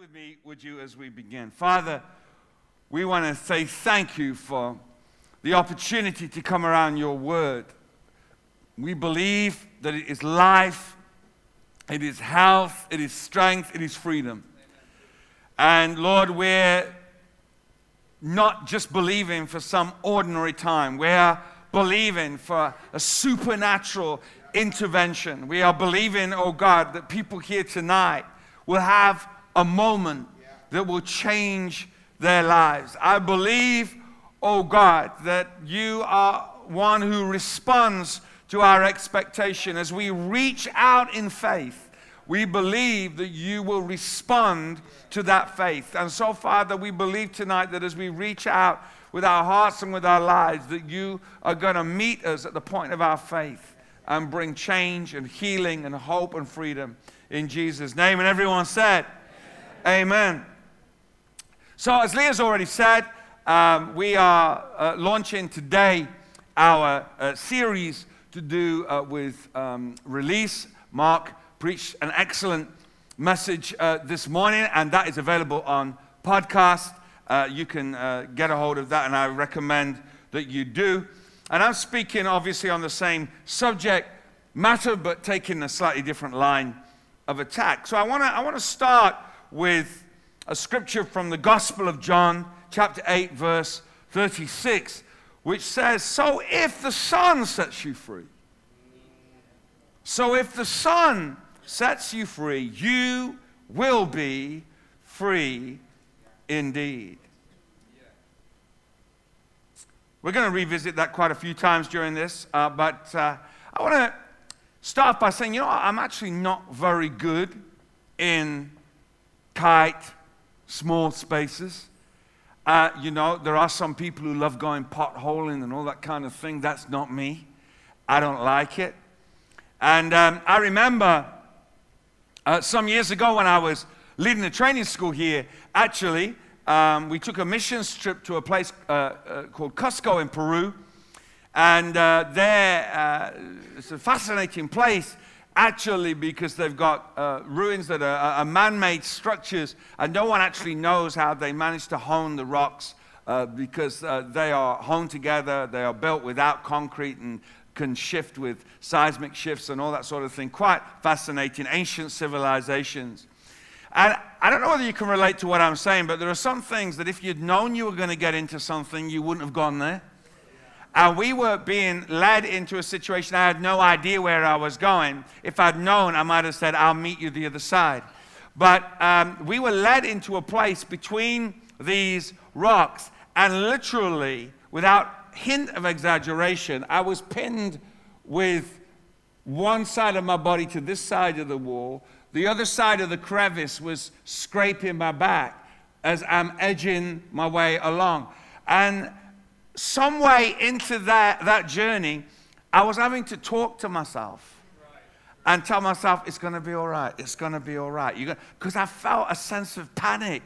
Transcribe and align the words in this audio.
with 0.00 0.14
me, 0.14 0.38
would 0.44 0.64
you, 0.64 0.80
as 0.80 0.96
we 0.96 1.10
begin? 1.10 1.50
Father, 1.50 2.02
we 2.88 3.04
want 3.04 3.26
to 3.26 3.44
say 3.44 3.66
thank 3.66 4.16
you 4.16 4.34
for 4.34 4.80
the 5.42 5.52
opportunity 5.52 6.26
to 6.26 6.40
come 6.40 6.64
around 6.64 6.96
your 6.96 7.18
word. 7.18 7.66
We 8.78 8.94
believe 8.94 9.66
that 9.82 9.92
it 9.94 10.08
is 10.08 10.22
life, 10.22 10.96
it 11.90 12.02
is 12.02 12.18
health, 12.18 12.86
it 12.90 12.98
is 12.98 13.12
strength, 13.12 13.74
it 13.74 13.82
is 13.82 13.94
freedom. 13.94 14.42
And 15.58 15.98
Lord, 15.98 16.30
we're 16.30 16.90
not 18.22 18.66
just 18.66 18.90
believing 18.94 19.46
for 19.46 19.60
some 19.60 19.92
ordinary 20.02 20.54
time, 20.54 20.96
we're 20.96 21.38
believing 21.72 22.38
for 22.38 22.74
a 22.94 23.00
supernatural 23.00 24.22
intervention. 24.54 25.46
We 25.46 25.60
are 25.60 25.74
believing, 25.74 26.32
oh 26.32 26.52
God, 26.52 26.94
that 26.94 27.10
people 27.10 27.38
here 27.38 27.64
tonight 27.64 28.24
will 28.64 28.80
have 28.80 29.28
a 29.56 29.64
moment 29.64 30.26
that 30.70 30.86
will 30.86 31.00
change 31.00 31.88
their 32.18 32.42
lives. 32.42 32.96
I 33.00 33.18
believe, 33.18 33.94
oh 34.42 34.62
God, 34.62 35.10
that 35.24 35.48
you 35.64 36.02
are 36.06 36.42
one 36.66 37.02
who 37.02 37.26
responds 37.26 38.20
to 38.48 38.60
our 38.60 38.84
expectation. 38.84 39.76
As 39.76 39.92
we 39.92 40.10
reach 40.10 40.68
out 40.74 41.14
in 41.14 41.30
faith, 41.30 41.90
we 42.26 42.44
believe 42.44 43.16
that 43.16 43.28
you 43.28 43.62
will 43.62 43.82
respond 43.82 44.80
to 45.10 45.22
that 45.24 45.56
faith. 45.56 45.96
And 45.96 46.10
so, 46.10 46.32
Father, 46.32 46.76
we 46.76 46.92
believe 46.92 47.32
tonight 47.32 47.72
that 47.72 47.82
as 47.82 47.96
we 47.96 48.08
reach 48.08 48.46
out 48.46 48.80
with 49.12 49.24
our 49.24 49.42
hearts 49.42 49.82
and 49.82 49.92
with 49.92 50.04
our 50.04 50.20
lives, 50.20 50.66
that 50.68 50.88
you 50.88 51.20
are 51.42 51.56
going 51.56 51.74
to 51.74 51.82
meet 51.82 52.24
us 52.24 52.46
at 52.46 52.54
the 52.54 52.60
point 52.60 52.92
of 52.92 53.00
our 53.00 53.16
faith 53.16 53.74
and 54.06 54.30
bring 54.30 54.54
change 54.54 55.14
and 55.14 55.26
healing 55.26 55.84
and 55.84 55.94
hope 55.94 56.34
and 56.34 56.48
freedom 56.48 56.96
in 57.30 57.48
Jesus' 57.48 57.96
name. 57.96 58.20
And 58.20 58.28
everyone 58.28 58.64
said, 58.64 59.06
Amen. 59.86 60.44
So, 61.76 61.98
as 62.02 62.14
Leah's 62.14 62.38
already 62.38 62.66
said, 62.66 63.06
um, 63.46 63.94
we 63.94 64.14
are 64.14 64.62
uh, 64.76 64.94
launching 64.98 65.48
today 65.48 66.06
our 66.54 67.06
uh, 67.18 67.34
series 67.34 68.04
to 68.32 68.42
do 68.42 68.86
uh, 68.88 69.02
with 69.02 69.48
um, 69.56 69.94
release. 70.04 70.66
Mark 70.92 71.32
preached 71.58 71.96
an 72.02 72.12
excellent 72.14 72.68
message 73.16 73.74
uh, 73.78 73.98
this 74.04 74.28
morning, 74.28 74.68
and 74.74 74.92
that 74.92 75.08
is 75.08 75.16
available 75.16 75.62
on 75.62 75.96
podcast. 76.22 76.94
Uh, 77.26 77.48
you 77.50 77.64
can 77.64 77.94
uh, 77.94 78.26
get 78.34 78.50
a 78.50 78.56
hold 78.56 78.76
of 78.76 78.90
that, 78.90 79.06
and 79.06 79.16
I 79.16 79.28
recommend 79.28 80.02
that 80.32 80.48
you 80.48 80.66
do. 80.66 81.06
And 81.48 81.62
I'm 81.62 81.74
speaking 81.74 82.26
obviously 82.26 82.68
on 82.68 82.82
the 82.82 82.90
same 82.90 83.28
subject 83.46 84.10
matter, 84.52 84.94
but 84.94 85.22
taking 85.22 85.62
a 85.62 85.70
slightly 85.70 86.02
different 86.02 86.34
line 86.34 86.76
of 87.26 87.40
attack. 87.40 87.86
So 87.86 87.96
I 87.96 88.02
want 88.02 88.22
to 88.22 88.26
I 88.26 88.42
want 88.42 88.56
to 88.56 88.60
start 88.60 89.16
with 89.50 90.04
a 90.46 90.54
scripture 90.54 91.04
from 91.04 91.30
the 91.30 91.38
Gospel 91.38 91.88
of 91.88 92.00
John, 92.00 92.46
chapter 92.70 93.02
8, 93.06 93.32
verse 93.32 93.82
36, 94.10 95.02
which 95.42 95.62
says, 95.62 96.02
So 96.02 96.42
if 96.50 96.82
the 96.82 96.92
Son 96.92 97.46
sets 97.46 97.84
you 97.84 97.94
free, 97.94 98.24
so 100.04 100.34
if 100.34 100.54
the 100.54 100.64
Son 100.64 101.36
sets 101.64 102.12
you 102.12 102.26
free, 102.26 102.72
you 102.74 103.38
will 103.68 104.06
be 104.06 104.64
free 105.02 105.78
indeed. 106.48 107.18
We're 110.22 110.32
going 110.32 110.50
to 110.50 110.54
revisit 110.54 110.96
that 110.96 111.12
quite 111.12 111.30
a 111.30 111.34
few 111.34 111.54
times 111.54 111.88
during 111.88 112.12
this, 112.12 112.46
uh, 112.52 112.68
but 112.68 113.14
uh, 113.14 113.36
I 113.72 113.82
want 113.82 113.94
to 113.94 114.14
start 114.82 115.18
by 115.18 115.30
saying, 115.30 115.54
you 115.54 115.60
know, 115.60 115.68
I'm 115.68 115.98
actually 115.98 116.32
not 116.32 116.74
very 116.74 117.08
good 117.08 117.54
in 118.18 118.70
tight, 119.54 120.02
small 120.66 121.10
spaces. 121.10 121.88
Uh, 122.66 122.90
you 123.00 123.10
know, 123.10 123.36
there 123.36 123.56
are 123.56 123.68
some 123.68 123.94
people 123.94 124.24
who 124.24 124.34
love 124.34 124.58
going 124.58 124.84
potholing 124.84 125.64
and 125.64 125.72
all 125.72 125.84
that 125.84 126.02
kind 126.02 126.24
of 126.24 126.32
thing. 126.34 126.60
That's 126.60 126.88
not 126.88 127.12
me. 127.12 127.46
I 128.08 128.20
don't 128.20 128.42
like 128.42 128.78
it. 128.78 128.94
And 129.80 130.12
um, 130.12 130.40
I 130.46 130.58
remember 130.58 131.26
uh, 132.44 132.60
some 132.60 132.88
years 132.88 133.10
ago 133.10 133.36
when 133.36 133.46
I 133.46 133.58
was 133.58 133.86
leading 134.16 134.44
a 134.44 134.50
training 134.50 134.84
school 134.84 135.10
here, 135.10 135.46
actually, 135.74 136.34
um, 136.66 137.08
we 137.08 137.18
took 137.18 137.38
a 137.38 137.44
missions 137.44 137.96
trip 137.96 138.22
to 138.24 138.36
a 138.36 138.42
place 138.42 138.72
uh, 138.88 138.92
uh, 138.92 139.42
called 139.44 139.74
Cusco 139.74 140.20
in 140.20 140.28
Peru. 140.28 140.74
And 141.54 141.96
uh, 141.96 142.30
there, 142.32 142.90
uh, 142.94 143.30
it's 143.76 143.90
a 143.90 143.98
fascinating 143.98 144.68
place, 144.68 145.16
actually, 145.56 146.14
because 146.14 146.54
they've 146.54 146.76
got 146.76 147.12
uh, 147.16 147.40
ruins 147.44 147.86
that 147.88 148.02
are, 148.02 148.16
are 148.16 148.44
man 148.44 148.78
made 148.78 149.04
structures, 149.04 149.76
and 149.98 150.12
no 150.12 150.24
one 150.24 150.40
actually 150.40 150.74
knows 150.74 151.14
how 151.14 151.34
they 151.34 151.52
managed 151.52 151.90
to 151.90 151.98
hone 151.98 152.36
the 152.36 152.46
rocks 152.46 152.94
uh, 153.26 153.46
because 153.46 154.00
they 154.00 154.50
are 154.52 154.76
honed 154.76 155.10
together, 155.10 155.68
they 155.70 155.84
are 155.84 155.94
built 155.94 156.22
without 156.22 156.64
concrete 156.64 157.18
and 157.18 157.40
can 157.74 157.94
shift 157.94 158.38
with 158.38 158.64
seismic 158.80 159.34
shifts 159.34 159.68
and 159.68 159.80
all 159.80 159.92
that 159.92 160.04
sort 160.04 160.24
of 160.24 160.32
thing. 160.32 160.50
Quite 160.50 160.82
fascinating, 161.02 161.66
ancient 161.70 162.12
civilizations. 162.12 163.26
And 163.92 164.16
I 164.40 164.50
don't 164.50 164.60
know 164.60 164.68
whether 164.68 164.84
you 164.84 164.92
can 164.92 165.08
relate 165.08 165.38
to 165.38 165.46
what 165.46 165.60
I'm 165.60 165.76
saying, 165.76 166.06
but 166.06 166.18
there 166.18 166.28
are 166.28 166.34
some 166.34 166.62
things 166.62 166.96
that 166.96 167.08
if 167.08 167.22
you'd 167.24 167.42
known 167.42 167.74
you 167.74 167.86
were 167.86 167.92
going 167.92 168.08
to 168.08 168.16
get 168.16 168.34
into 168.34 168.60
something, 168.60 169.10
you 169.10 169.22
wouldn't 169.22 169.44
have 169.44 169.52
gone 169.52 169.78
there. 169.78 170.02
And 170.94 171.16
we 171.16 171.32
were 171.32 171.56
being 171.56 172.04
led 172.08 172.44
into 172.44 172.78
a 172.78 172.82
situation 172.82 173.36
I 173.36 173.46
had 173.46 173.62
no 173.62 173.80
idea 173.80 174.20
where 174.20 174.44
I 174.44 174.56
was 174.56 174.76
going. 174.76 175.24
If 175.42 175.60
I'd 175.60 175.78
known, 175.78 176.14
I 176.14 176.22
might 176.22 176.44
have 176.44 176.54
said, 176.54 176.74
I'll 176.74 176.94
meet 176.94 177.20
you 177.20 177.30
the 177.30 177.46
other 177.46 177.58
side. 177.58 178.02
But 178.56 179.00
um, 179.00 179.46
we 179.46 179.58
were 179.58 179.70
led 179.70 180.04
into 180.04 180.36
a 180.36 180.42
place 180.42 180.82
between 180.82 181.60
these 181.80 182.34
rocks, 182.54 183.10
and 183.36 183.62
literally, 183.62 184.52
without 184.70 185.08
hint 185.34 185.70
of 185.70 185.84
exaggeration, 185.84 186.84
I 186.88 187.00
was 187.00 187.22
pinned 187.22 187.78
with 188.24 188.80
one 189.44 189.84
side 189.84 190.16
of 190.16 190.24
my 190.24 190.36
body 190.36 190.66
to 190.66 190.80
this 190.80 191.00
side 191.00 191.38
of 191.38 191.48
the 191.48 191.56
wall, 191.56 192.04
the 192.32 192.46
other 192.46 192.64
side 192.64 193.00
of 193.00 193.10
the 193.10 193.16
crevice 193.16 193.80
was 193.80 194.12
scraping 194.24 194.96
my 194.96 195.12
back 195.12 195.66
as 196.04 196.22
I'm 196.28 196.52
edging 196.58 197.22
my 197.32 197.46
way 197.46 197.78
along. 197.78 198.28
And 198.68 199.10
some 199.74 200.20
way 200.20 200.54
into 200.60 200.98
that, 201.00 201.44
that 201.44 201.68
journey, 201.68 202.24
I 202.72 202.84
was 202.84 202.96
having 202.96 203.24
to 203.24 203.36
talk 203.36 203.78
to 203.78 203.88
myself 203.88 204.56
and 205.46 205.64
tell 205.64 205.80
myself, 205.80 206.22
it's 206.26 206.38
going 206.38 206.52
to 206.52 206.60
be 206.60 206.74
all 206.74 206.88
right. 206.88 207.14
It's 207.18 207.34
going 207.34 207.52
to 207.52 207.60
be 207.60 207.76
all 207.76 207.90
right. 207.90 208.14
Because 208.58 208.76
I 208.76 208.86
felt 208.86 209.26
a 209.30 209.34
sense 209.34 209.76
of 209.76 209.94
panic 209.94 210.42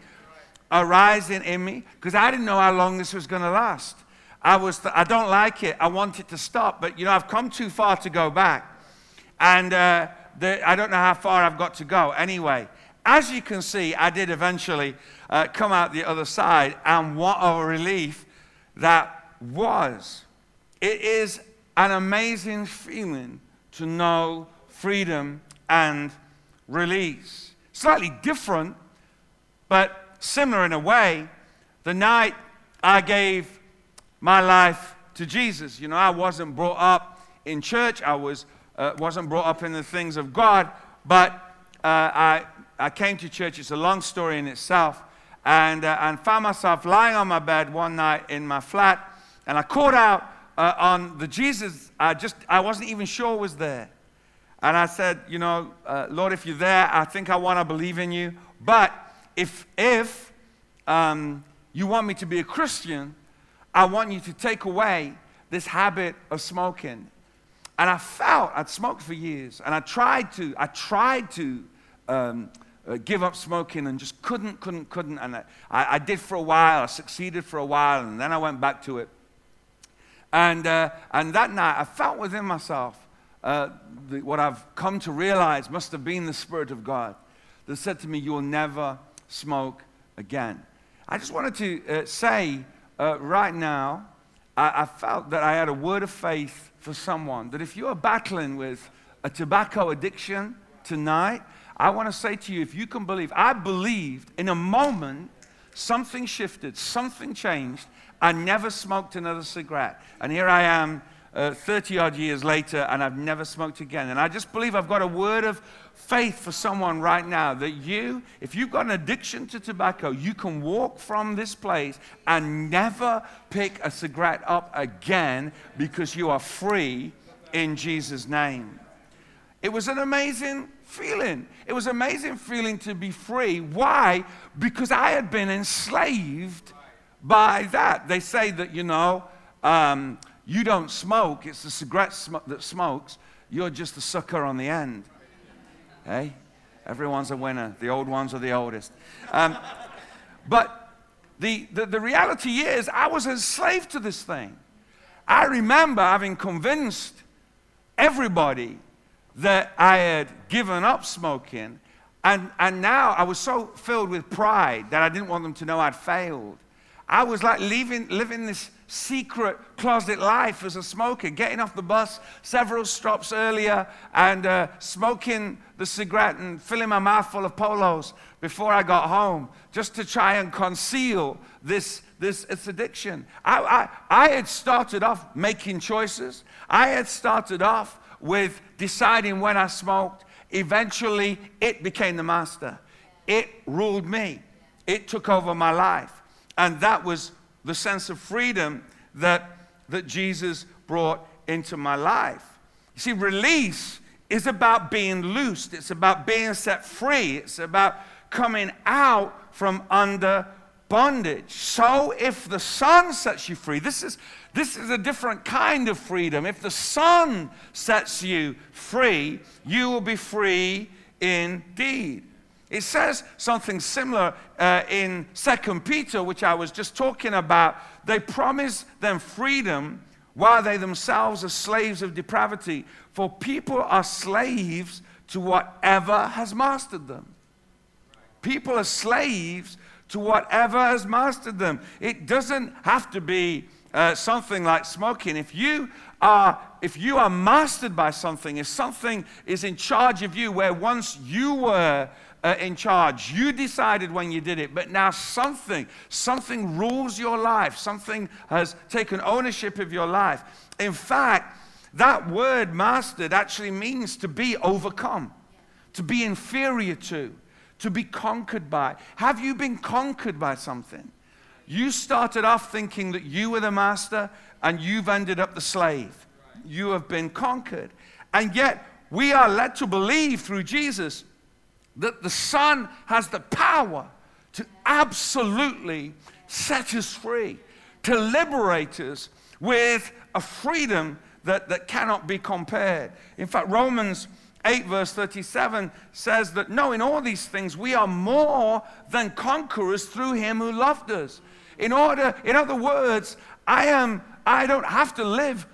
arising 0.70 1.42
in 1.42 1.64
me 1.64 1.84
because 1.94 2.14
I 2.14 2.30
didn't 2.30 2.46
know 2.46 2.58
how 2.58 2.72
long 2.72 2.98
this 2.98 3.12
was 3.12 3.26
going 3.26 3.42
to 3.42 3.50
last. 3.50 3.96
I, 4.40 4.56
was 4.56 4.78
th- 4.78 4.94
I 4.94 5.04
don't 5.04 5.30
like 5.30 5.62
it. 5.62 5.76
I 5.80 5.88
want 5.88 6.20
it 6.20 6.28
to 6.28 6.38
stop. 6.38 6.80
But, 6.80 6.98
you 6.98 7.04
know, 7.04 7.12
I've 7.12 7.28
come 7.28 7.50
too 7.50 7.70
far 7.70 7.96
to 7.96 8.10
go 8.10 8.30
back. 8.30 8.80
And, 9.40 9.72
uh, 9.72 10.08
the, 10.38 10.66
I 10.68 10.76
don't 10.76 10.90
know 10.90 10.96
how 10.96 11.14
far 11.14 11.42
I've 11.44 11.58
got 11.58 11.74
to 11.74 11.84
go. 11.84 12.10
Anyway, 12.12 12.68
as 13.04 13.30
you 13.30 13.42
can 13.42 13.62
see, 13.62 13.94
I 13.94 14.10
did 14.10 14.30
eventually 14.30 14.96
uh, 15.28 15.46
come 15.48 15.72
out 15.72 15.92
the 15.92 16.04
other 16.04 16.24
side, 16.24 16.76
and 16.84 17.16
what 17.16 17.38
a 17.40 17.64
relief 17.64 18.26
that 18.76 19.36
was. 19.40 20.24
It 20.80 21.00
is 21.00 21.40
an 21.76 21.90
amazing 21.90 22.66
feeling 22.66 23.40
to 23.72 23.86
know 23.86 24.46
freedom 24.68 25.40
and 25.68 26.10
release. 26.68 27.52
Slightly 27.72 28.12
different, 28.22 28.76
but 29.68 30.16
similar 30.20 30.64
in 30.64 30.72
a 30.72 30.78
way. 30.78 31.28
The 31.84 31.94
night 31.94 32.34
I 32.82 33.00
gave 33.00 33.60
my 34.20 34.40
life 34.40 34.94
to 35.14 35.26
Jesus, 35.26 35.80
you 35.80 35.88
know, 35.88 35.96
I 35.96 36.10
wasn't 36.10 36.56
brought 36.56 36.78
up 36.78 37.20
in 37.44 37.60
church, 37.60 38.02
I 38.02 38.14
was 38.14 38.46
uh, 38.76 38.92
wasn't 38.98 39.28
brought 39.28 39.46
up 39.46 39.62
in 39.62 39.72
the 39.72 39.82
things 39.82 40.16
of 40.16 40.32
God, 40.32 40.70
but 41.04 41.32
uh, 41.84 42.10
I, 42.12 42.46
I 42.78 42.90
came 42.90 43.16
to 43.18 43.28
church. 43.28 43.58
It's 43.58 43.70
a 43.70 43.76
long 43.76 44.00
story 44.00 44.38
in 44.38 44.48
itself. 44.48 45.02
And, 45.44 45.84
uh, 45.84 45.98
and 46.00 46.18
found 46.20 46.44
myself 46.44 46.84
lying 46.84 47.16
on 47.16 47.28
my 47.28 47.38
bed 47.38 47.72
one 47.72 47.96
night 47.96 48.30
in 48.30 48.46
my 48.46 48.60
flat. 48.60 49.12
And 49.46 49.58
I 49.58 49.62
called 49.62 49.94
out 49.94 50.24
uh, 50.56 50.72
on 50.78 51.18
the 51.18 51.28
Jesus 51.28 51.84
I 51.98 52.14
just 52.14 52.36
I 52.48 52.60
wasn't 52.60 52.88
even 52.88 53.06
sure 53.06 53.36
was 53.36 53.56
there. 53.56 53.88
And 54.62 54.76
I 54.76 54.86
said, 54.86 55.20
you 55.28 55.38
know, 55.38 55.72
uh, 55.86 56.06
Lord, 56.10 56.32
if 56.32 56.46
you're 56.46 56.56
there, 56.56 56.88
I 56.90 57.04
think 57.04 57.28
I 57.28 57.36
want 57.36 57.58
to 57.58 57.64
believe 57.64 57.98
in 57.98 58.12
you. 58.12 58.32
But 58.60 58.92
if, 59.36 59.66
if 59.76 60.32
um, 60.86 61.44
you 61.72 61.86
want 61.86 62.06
me 62.06 62.14
to 62.14 62.26
be 62.26 62.38
a 62.38 62.44
Christian, 62.44 63.14
I 63.74 63.84
want 63.84 64.10
you 64.10 64.20
to 64.20 64.32
take 64.32 64.64
away 64.64 65.12
this 65.50 65.66
habit 65.66 66.14
of 66.30 66.40
smoking. 66.40 67.10
And 67.78 67.90
I 67.90 67.98
felt, 67.98 68.52
I'd 68.54 68.70
smoked 68.70 69.02
for 69.02 69.12
years, 69.12 69.60
and 69.64 69.74
I 69.74 69.80
tried 69.80 70.32
to, 70.32 70.54
I 70.56 70.66
tried 70.68 71.30
to 71.32 71.64
um, 72.08 72.50
uh, 72.86 72.98
give 73.04 73.22
up 73.22 73.34
smoking 73.36 73.86
and 73.86 73.98
just 73.98 74.20
couldn't, 74.22 74.60
couldn't, 74.60 74.90
couldn't. 74.90 75.18
And 75.18 75.36
I, 75.36 75.44
I, 75.70 75.98
did 75.98 76.20
for 76.20 76.34
a 76.34 76.42
while, 76.42 76.82
I 76.82 76.86
succeeded 76.86 77.44
for 77.44 77.58
a 77.58 77.64
while, 77.64 78.02
and 78.02 78.20
then 78.20 78.32
I 78.32 78.38
went 78.38 78.60
back 78.60 78.82
to 78.84 78.98
it. 78.98 79.08
And, 80.32 80.66
uh, 80.66 80.90
and 81.12 81.32
that 81.34 81.52
night, 81.52 81.78
I 81.78 81.84
felt 81.84 82.18
within 82.18 82.44
myself 82.44 82.98
uh, 83.42 83.68
the, 84.08 84.20
what 84.20 84.40
I've 84.40 84.74
come 84.74 84.98
to 85.00 85.12
realize 85.12 85.70
must 85.70 85.92
have 85.92 86.04
been 86.04 86.26
the 86.26 86.32
Spirit 86.32 86.70
of 86.70 86.82
God 86.82 87.14
that 87.66 87.76
said 87.76 88.00
to 88.00 88.08
me, 88.08 88.18
You 88.18 88.32
will 88.32 88.42
never 88.42 88.98
smoke 89.28 89.82
again. 90.16 90.62
I 91.08 91.18
just 91.18 91.32
wanted 91.32 91.54
to 91.56 91.88
uh, 91.88 92.06
say 92.06 92.64
uh, 92.98 93.18
right 93.20 93.54
now, 93.54 94.08
I, 94.56 94.82
I 94.82 94.86
felt 94.86 95.30
that 95.30 95.42
I 95.42 95.52
had 95.52 95.68
a 95.68 95.72
word 95.72 96.02
of 96.02 96.10
faith 96.10 96.72
for 96.80 96.94
someone 96.94 97.50
that 97.50 97.62
if 97.62 97.76
you 97.76 97.86
are 97.88 97.94
battling 97.94 98.56
with 98.56 98.90
a 99.22 99.30
tobacco 99.30 99.90
addiction 99.90 100.56
tonight, 100.84 101.42
I 101.76 101.90
want 101.90 102.08
to 102.08 102.12
say 102.12 102.36
to 102.36 102.52
you, 102.52 102.62
if 102.62 102.74
you 102.74 102.86
can 102.86 103.04
believe, 103.04 103.32
I 103.34 103.52
believed 103.52 104.30
in 104.38 104.48
a 104.48 104.54
moment 104.54 105.30
something 105.74 106.26
shifted, 106.26 106.76
something 106.76 107.34
changed. 107.34 107.86
I 108.20 108.32
never 108.32 108.70
smoked 108.70 109.16
another 109.16 109.42
cigarette. 109.42 110.00
And 110.20 110.30
here 110.30 110.48
I 110.48 110.62
am, 110.62 111.02
30 111.34 111.98
uh, 111.98 112.04
odd 112.04 112.16
years 112.16 112.44
later, 112.44 112.86
and 112.88 113.02
I've 113.02 113.18
never 113.18 113.44
smoked 113.44 113.80
again. 113.80 114.08
And 114.08 114.20
I 114.20 114.28
just 114.28 114.52
believe 114.52 114.76
I've 114.76 114.88
got 114.88 115.02
a 115.02 115.06
word 115.06 115.42
of 115.42 115.60
faith 115.94 116.38
for 116.38 116.52
someone 116.52 117.00
right 117.00 117.26
now 117.26 117.54
that 117.54 117.72
you, 117.72 118.22
if 118.40 118.54
you've 118.54 118.70
got 118.70 118.86
an 118.86 118.92
addiction 118.92 119.48
to 119.48 119.58
tobacco, 119.58 120.10
you 120.10 120.32
can 120.32 120.62
walk 120.62 120.98
from 120.98 121.34
this 121.34 121.54
place 121.54 121.98
and 122.28 122.70
never 122.70 123.20
pick 123.50 123.80
a 123.82 123.90
cigarette 123.90 124.42
up 124.46 124.70
again 124.74 125.52
because 125.76 126.14
you 126.14 126.30
are 126.30 126.38
free 126.38 127.12
in 127.52 127.74
Jesus' 127.74 128.28
name. 128.28 128.78
It 129.60 129.72
was 129.72 129.88
an 129.88 129.98
amazing 129.98 130.68
feeling. 130.94 131.46
It 131.66 131.72
was 131.72 131.86
an 131.86 131.90
amazing 131.90 132.36
feeling 132.36 132.78
to 132.78 132.94
be 132.94 133.10
free. 133.10 133.60
Why? 133.60 134.24
Because 134.58 134.90
I 134.92 135.10
had 135.10 135.30
been 135.30 135.50
enslaved 135.50 136.72
by 137.22 137.64
that. 137.72 138.08
They 138.08 138.20
say 138.20 138.50
that, 138.52 138.74
you 138.74 138.84
know, 138.84 139.24
um, 139.62 140.18
you 140.46 140.62
don't 140.62 140.90
smoke, 140.90 141.46
it's 141.46 141.62
the 141.62 141.70
cigarette 141.70 142.12
sm- 142.12 142.36
that 142.46 142.62
smokes. 142.62 143.18
You're 143.50 143.70
just 143.70 143.94
the 143.94 144.00
sucker 144.00 144.42
on 144.42 144.56
the 144.56 144.68
end. 144.68 145.04
Hey, 146.04 146.34
everyone's 146.86 147.30
a 147.30 147.36
winner. 147.36 147.74
The 147.80 147.88
old 147.88 148.08
ones 148.08 148.34
are 148.34 148.38
the 148.38 148.52
oldest. 148.52 148.92
Um, 149.32 149.56
but 150.48 150.92
the, 151.38 151.66
the, 151.72 151.86
the 151.86 152.00
reality 152.00 152.60
is, 152.60 152.88
I 152.88 153.08
was 153.08 153.26
enslaved 153.26 153.90
to 153.90 153.98
this 153.98 154.22
thing. 154.22 154.56
I 155.26 155.44
remember 155.46 156.02
having 156.02 156.36
convinced 156.36 157.14
everybody 157.96 158.78
that 159.36 159.72
I 159.78 159.96
had 159.98 160.28
given 160.48 160.84
up 160.84 161.04
smoking. 161.04 161.80
And, 162.22 162.50
and 162.58 162.80
now 162.80 163.10
I 163.10 163.24
was 163.24 163.38
so 163.38 163.66
filled 163.76 164.08
with 164.08 164.30
pride 164.30 164.90
that 164.90 165.02
I 165.02 165.08
didn't 165.08 165.28
want 165.28 165.42
them 165.42 165.54
to 165.54 165.64
know 165.64 165.78
I'd 165.78 165.96
failed. 165.96 166.58
I 167.06 167.22
was 167.24 167.42
like 167.42 167.60
leaving, 167.60 168.08
living 168.08 168.46
this 168.46 168.70
secret 168.86 169.58
closet 169.76 170.18
life 170.18 170.64
as 170.64 170.76
a 170.76 170.82
smoker, 170.82 171.28
getting 171.28 171.60
off 171.60 171.74
the 171.74 171.82
bus 171.82 172.20
several 172.42 172.84
stops 172.84 173.32
earlier 173.32 173.86
and 174.14 174.46
uh, 174.46 174.68
smoking 174.78 175.58
the 175.76 175.84
cigarette 175.84 176.36
and 176.36 176.62
filling 176.62 176.88
my 176.88 176.98
mouth 176.98 177.26
full 177.26 177.44
of 177.44 177.56
polos 177.56 178.14
before 178.40 178.72
I 178.72 178.82
got 178.82 179.08
home, 179.08 179.48
just 179.72 179.94
to 179.96 180.04
try 180.04 180.36
and 180.36 180.52
conceal 180.52 181.38
this, 181.62 182.02
this, 182.18 182.44
this 182.44 182.68
addiction. 182.68 183.26
I, 183.44 183.60
I, 183.62 183.88
I 184.10 184.28
had 184.30 184.48
started 184.48 185.02
off 185.02 185.34
making 185.34 185.80
choices. 185.80 186.44
I 186.68 186.88
had 186.88 187.08
started 187.08 187.62
off 187.62 187.98
with 188.24 188.62
deciding 188.78 189.38
when 189.38 189.56
I 189.56 189.68
smoked. 189.68 190.24
Eventually, 190.50 191.38
it 191.60 191.82
became 191.82 192.16
the 192.16 192.22
master. 192.22 192.78
It 193.26 193.48
ruled 193.66 194.06
me. 194.06 194.42
It 194.86 195.06
took 195.06 195.28
over 195.28 195.54
my 195.54 195.70
life. 195.70 196.22
And 196.56 196.80
that 196.80 197.04
was 197.04 197.32
the 197.64 197.74
sense 197.74 198.08
of 198.08 198.18
freedom 198.18 198.82
that, 199.14 199.68
that 199.90 200.06
Jesus 200.06 200.64
brought 200.86 201.26
into 201.46 201.76
my 201.76 201.96
life. 201.96 202.44
You 202.94 203.00
see, 203.00 203.12
release 203.12 204.00
is 204.30 204.46
about 204.46 204.90
being 204.90 205.20
loosed, 205.22 205.74
it's 205.74 205.90
about 205.90 206.26
being 206.26 206.54
set 206.54 206.84
free, 206.84 207.36
it's 207.36 207.58
about 207.58 207.96
coming 208.30 208.70
out 208.86 209.54
from 209.54 209.82
under 209.90 210.46
bondage. 210.88 211.52
So 211.52 212.12
if 212.18 212.48
the 212.48 212.58
Son 212.58 213.12
sets 213.12 213.48
you 213.48 213.56
free, 213.56 213.80
this 213.80 214.02
is, 214.02 214.18
this 214.54 214.76
is 214.76 214.88
a 214.88 214.96
different 214.96 215.44
kind 215.44 215.88
of 215.88 215.98
freedom. 215.98 216.46
If 216.46 216.60
the 216.60 216.70
Son 216.70 217.50
sets 217.72 218.22
you 218.22 218.54
free, 218.70 219.40
you 219.66 219.90
will 219.90 220.00
be 220.00 220.14
free 220.14 220.88
indeed. 221.20 222.22
It 222.70 222.82
says 222.82 223.24
something 223.36 223.80
similar 223.80 224.32
uh, 224.58 224.82
in 224.88 225.26
Second 225.34 225.84
Peter, 225.84 226.22
which 226.22 226.44
I 226.44 226.54
was 226.54 226.70
just 226.70 226.96
talking 226.96 227.34
about. 227.34 227.76
They 228.04 228.20
promise 228.20 228.84
them 229.00 229.18
freedom 229.18 230.02
while 230.34 230.62
they 230.62 230.76
themselves 230.76 231.44
are 231.44 231.48
slaves 231.48 232.00
of 232.00 232.14
depravity. 232.14 232.84
For 233.12 233.28
people 233.28 233.82
are 233.82 234.04
slaves 234.04 235.02
to 235.28 235.40
whatever 235.40 236.28
has 236.28 236.54
mastered 236.54 237.08
them. 237.08 237.34
People 238.40 238.74
are 238.74 238.84
slaves 238.84 239.78
to 240.10 240.20
whatever 240.20 240.78
has 240.78 241.06
mastered 241.06 241.58
them. 241.58 241.80
It 241.98 242.26
doesn't 242.26 242.72
have 242.82 243.10
to 243.12 243.20
be 243.20 243.66
uh, 243.94 244.14
something 244.14 244.64
like 244.64 244.84
smoking. 244.84 245.36
If 245.36 245.54
you 245.54 245.88
are 246.20 246.60
if 246.82 246.98
you 246.98 247.16
are 247.16 247.30
mastered 247.30 247.96
by 247.96 248.10
something, 248.10 248.58
if 248.58 248.66
something 248.66 249.24
is 249.46 249.64
in 249.64 249.76
charge 249.76 250.22
of 250.22 250.36
you, 250.36 250.52
where 250.52 250.74
once 250.74 251.18
you 251.24 251.54
were 251.54 252.10
uh, 252.44 252.54
in 252.60 252.76
charge. 252.76 253.32
You 253.32 253.52
decided 253.52 254.12
when 254.12 254.30
you 254.30 254.40
did 254.40 254.58
it, 254.58 254.74
but 254.74 254.90
now 254.90 255.10
something, 255.10 255.88
something 256.10 256.76
rules 256.76 257.18
your 257.18 257.38
life. 257.38 257.76
Something 257.78 258.28
has 258.48 258.76
taken 258.90 259.20
ownership 259.22 259.78
of 259.78 259.92
your 259.92 260.06
life. 260.06 260.44
In 260.78 260.92
fact, 260.92 261.58
that 261.94 262.28
word 262.28 262.74
mastered 262.74 263.32
actually 263.32 263.70
means 263.70 264.16
to 264.18 264.28
be 264.28 264.58
overcome, 264.58 265.32
to 265.94 266.02
be 266.02 266.22
inferior 266.22 266.96
to, 266.96 267.34
to 267.78 267.90
be 267.90 268.04
conquered 268.04 268.68
by. 268.68 268.96
Have 269.16 269.40
you 269.40 269.54
been 269.54 269.78
conquered 269.78 270.38
by 270.38 270.54
something? 270.54 271.10
You 271.66 271.90
started 271.90 272.44
off 272.44 272.70
thinking 272.70 273.12
that 273.12 273.24
you 273.24 273.50
were 273.50 273.60
the 273.60 273.70
master 273.70 274.30
and 274.62 274.80
you've 274.80 275.08
ended 275.08 275.40
up 275.40 275.54
the 275.54 275.60
slave. 275.60 276.26
You 276.64 276.90
have 276.90 277.08
been 277.08 277.30
conquered. 277.30 277.90
And 278.32 278.54
yet, 278.54 278.86
we 279.10 279.32
are 279.32 279.48
led 279.48 279.76
to 279.76 279.86
believe 279.86 280.40
through 280.40 280.64
Jesus 280.64 281.24
that 281.96 282.22
the 282.22 282.30
Son 282.30 282.88
has 283.06 283.28
the 283.28 283.40
power 283.40 284.08
to 284.54 284.66
absolutely 284.84 286.14
set 286.46 286.94
us 286.94 287.12
free, 287.12 287.58
to 288.02 288.18
liberate 288.18 288.98
us 289.00 289.28
with 289.60 290.12
a 290.34 290.40
freedom 290.40 291.18
that, 291.44 291.68
that 291.68 291.86
cannot 291.86 292.26
be 292.26 292.38
compared. 292.38 293.12
In 293.38 293.46
fact, 293.46 293.68
Romans 293.68 294.28
8, 294.64 294.86
verse 294.86 295.12
37 295.12 295.90
says 296.12 296.52
that 296.54 296.70
no, 296.70 296.92
in 296.92 297.02
all 297.02 297.20
these 297.20 297.46
things 297.46 297.76
we 297.76 297.94
are 297.94 298.06
more 298.06 298.82
than 299.10 299.30
conquerors 299.30 300.06
through 300.06 300.32
him 300.32 300.58
who 300.58 300.72
loved 300.72 301.10
us. 301.10 301.40
In 301.78 301.92
order, 301.92 302.34
in 302.44 302.56
other 302.56 302.74
words, 302.74 303.36
I 303.66 303.86
am, 303.86 304.22
I 304.46 304.66
don't 304.66 304.86
have 304.86 305.14
to 305.14 305.24
live 305.24 305.66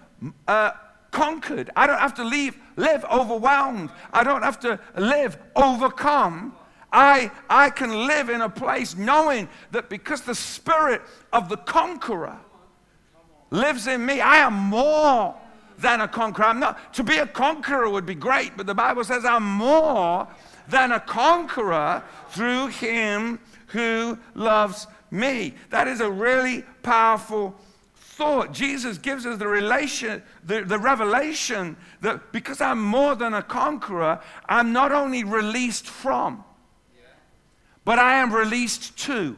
uh, 0.49 0.73
conquered. 1.11 1.71
I 1.77 1.87
don't 1.87 1.99
have 1.99 2.15
to 2.15 2.25
leave, 2.25 2.57
live 2.77 3.05
overwhelmed. 3.05 3.91
I 4.13 4.25
don't 4.25 4.43
have 4.43 4.61
to 4.61 4.79
live 4.97 5.39
overcome. 5.57 6.55
I, 6.93 7.31
I 7.49 7.71
can 7.71 8.07
live 8.07 8.31
in 8.31 8.41
a 8.41 8.49
place 8.49 8.97
knowing 8.97 9.49
that 9.71 9.89
because 9.89 10.23
the 10.23 10.35
spirit 10.35 11.03
of 11.33 11.49
the 11.49 11.57
conqueror 11.57 12.39
lives 13.51 13.87
in 13.87 14.05
me, 14.05 14.21
I 14.21 14.37
am 14.37 14.55
more 14.55 15.37
than 15.79 16.01
a 16.01 16.09
conqueror. 16.09 16.47
I'm 16.47 16.61
not, 16.61 16.95
to 16.95 17.03
be 17.03 17.19
a 17.19 17.27
conqueror 17.27 17.89
would 17.89 18.07
be 18.07 18.15
great, 18.15 18.57
but 18.57 18.67
the 18.67 18.75
Bible 18.75 19.05
says 19.05 19.25
I'm 19.25 19.45
more 19.45 20.29
than 20.69 20.93
a 20.93 21.01
conqueror 21.01 22.03
through 22.31 22.69
him 22.69 23.41
who 23.69 24.19
loves 24.35 24.87
me. 25.11 25.55
That 25.71 25.89
is 25.89 26.01
a 26.01 26.11
really 26.11 26.63
powerful 26.83 27.55
thought. 27.95 28.53
Jesus 28.53 28.99
gives 28.99 29.25
us 29.25 29.39
the 29.39 29.49
relation, 29.49 30.23
the, 30.45 30.63
the 30.63 30.79
revelation 30.79 31.77
that 32.03 32.33
because 32.33 32.61
I'm 32.61 32.83
more 32.83 33.15
than 33.15 33.35
a 33.35 33.43
conqueror, 33.43 34.21
I'm 34.49 34.73
not 34.73 34.93
only 34.93 35.25
released 35.25 35.87
from, 35.87 36.45
but 37.85 37.99
I 37.99 38.17
am 38.17 38.33
released 38.33 38.99
to. 39.07 39.37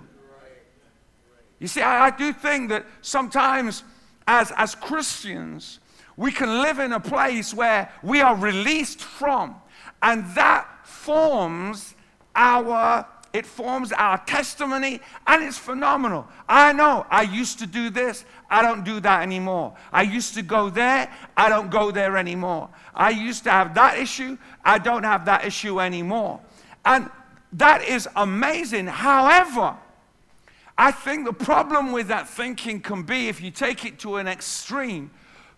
You 1.58 1.68
see, 1.68 1.80
I, 1.80 2.06
I 2.06 2.10
do 2.10 2.32
think 2.32 2.70
that 2.70 2.86
sometimes 3.02 3.84
as, 4.26 4.52
as 4.56 4.74
Christians, 4.74 5.78
we 6.16 6.32
can 6.32 6.60
live 6.60 6.78
in 6.78 6.92
a 6.92 7.00
place 7.00 7.54
where 7.54 7.90
we 8.02 8.20
are 8.20 8.34
released 8.34 9.00
from, 9.00 9.54
and 10.02 10.26
that 10.34 10.66
forms 10.84 11.94
our 12.34 13.06
it 13.32 13.46
forms 13.46 13.92
our 13.92 14.18
testimony, 14.24 15.00
and 15.26 15.42
it's 15.42 15.56
phenomenal. 15.56 16.26
I 16.48 16.72
know 16.72 17.06
I 17.10 17.22
used 17.22 17.58
to 17.60 17.66
do 17.66 17.88
this, 17.88 18.24
I 18.50 18.60
don't 18.60 18.84
do 18.84 19.00
that 19.00 19.22
anymore. 19.22 19.74
I 19.92 20.02
used 20.02 20.34
to 20.34 20.42
go 20.42 20.68
there, 20.68 21.10
I 21.36 21.48
don't 21.48 21.70
go 21.70 21.90
there 21.90 22.16
anymore. 22.16 22.68
I 22.94 23.10
used 23.10 23.44
to 23.44 23.50
have 23.50 23.74
that 23.74 23.98
issue, 23.98 24.36
I 24.64 24.78
don't 24.78 25.04
have 25.04 25.24
that 25.24 25.44
issue 25.46 25.80
anymore. 25.80 26.40
And 26.84 27.08
that 27.54 27.82
is 27.84 28.08
amazing. 28.16 28.86
However, 28.86 29.76
I 30.76 30.90
think 30.90 31.24
the 31.24 31.32
problem 31.32 31.92
with 31.92 32.08
that 32.08 32.28
thinking 32.28 32.80
can 32.80 33.02
be 33.02 33.28
if 33.28 33.40
you 33.40 33.50
take 33.50 33.84
it 33.84 33.98
to 34.00 34.16
an 34.16 34.28
extreme, 34.28 35.10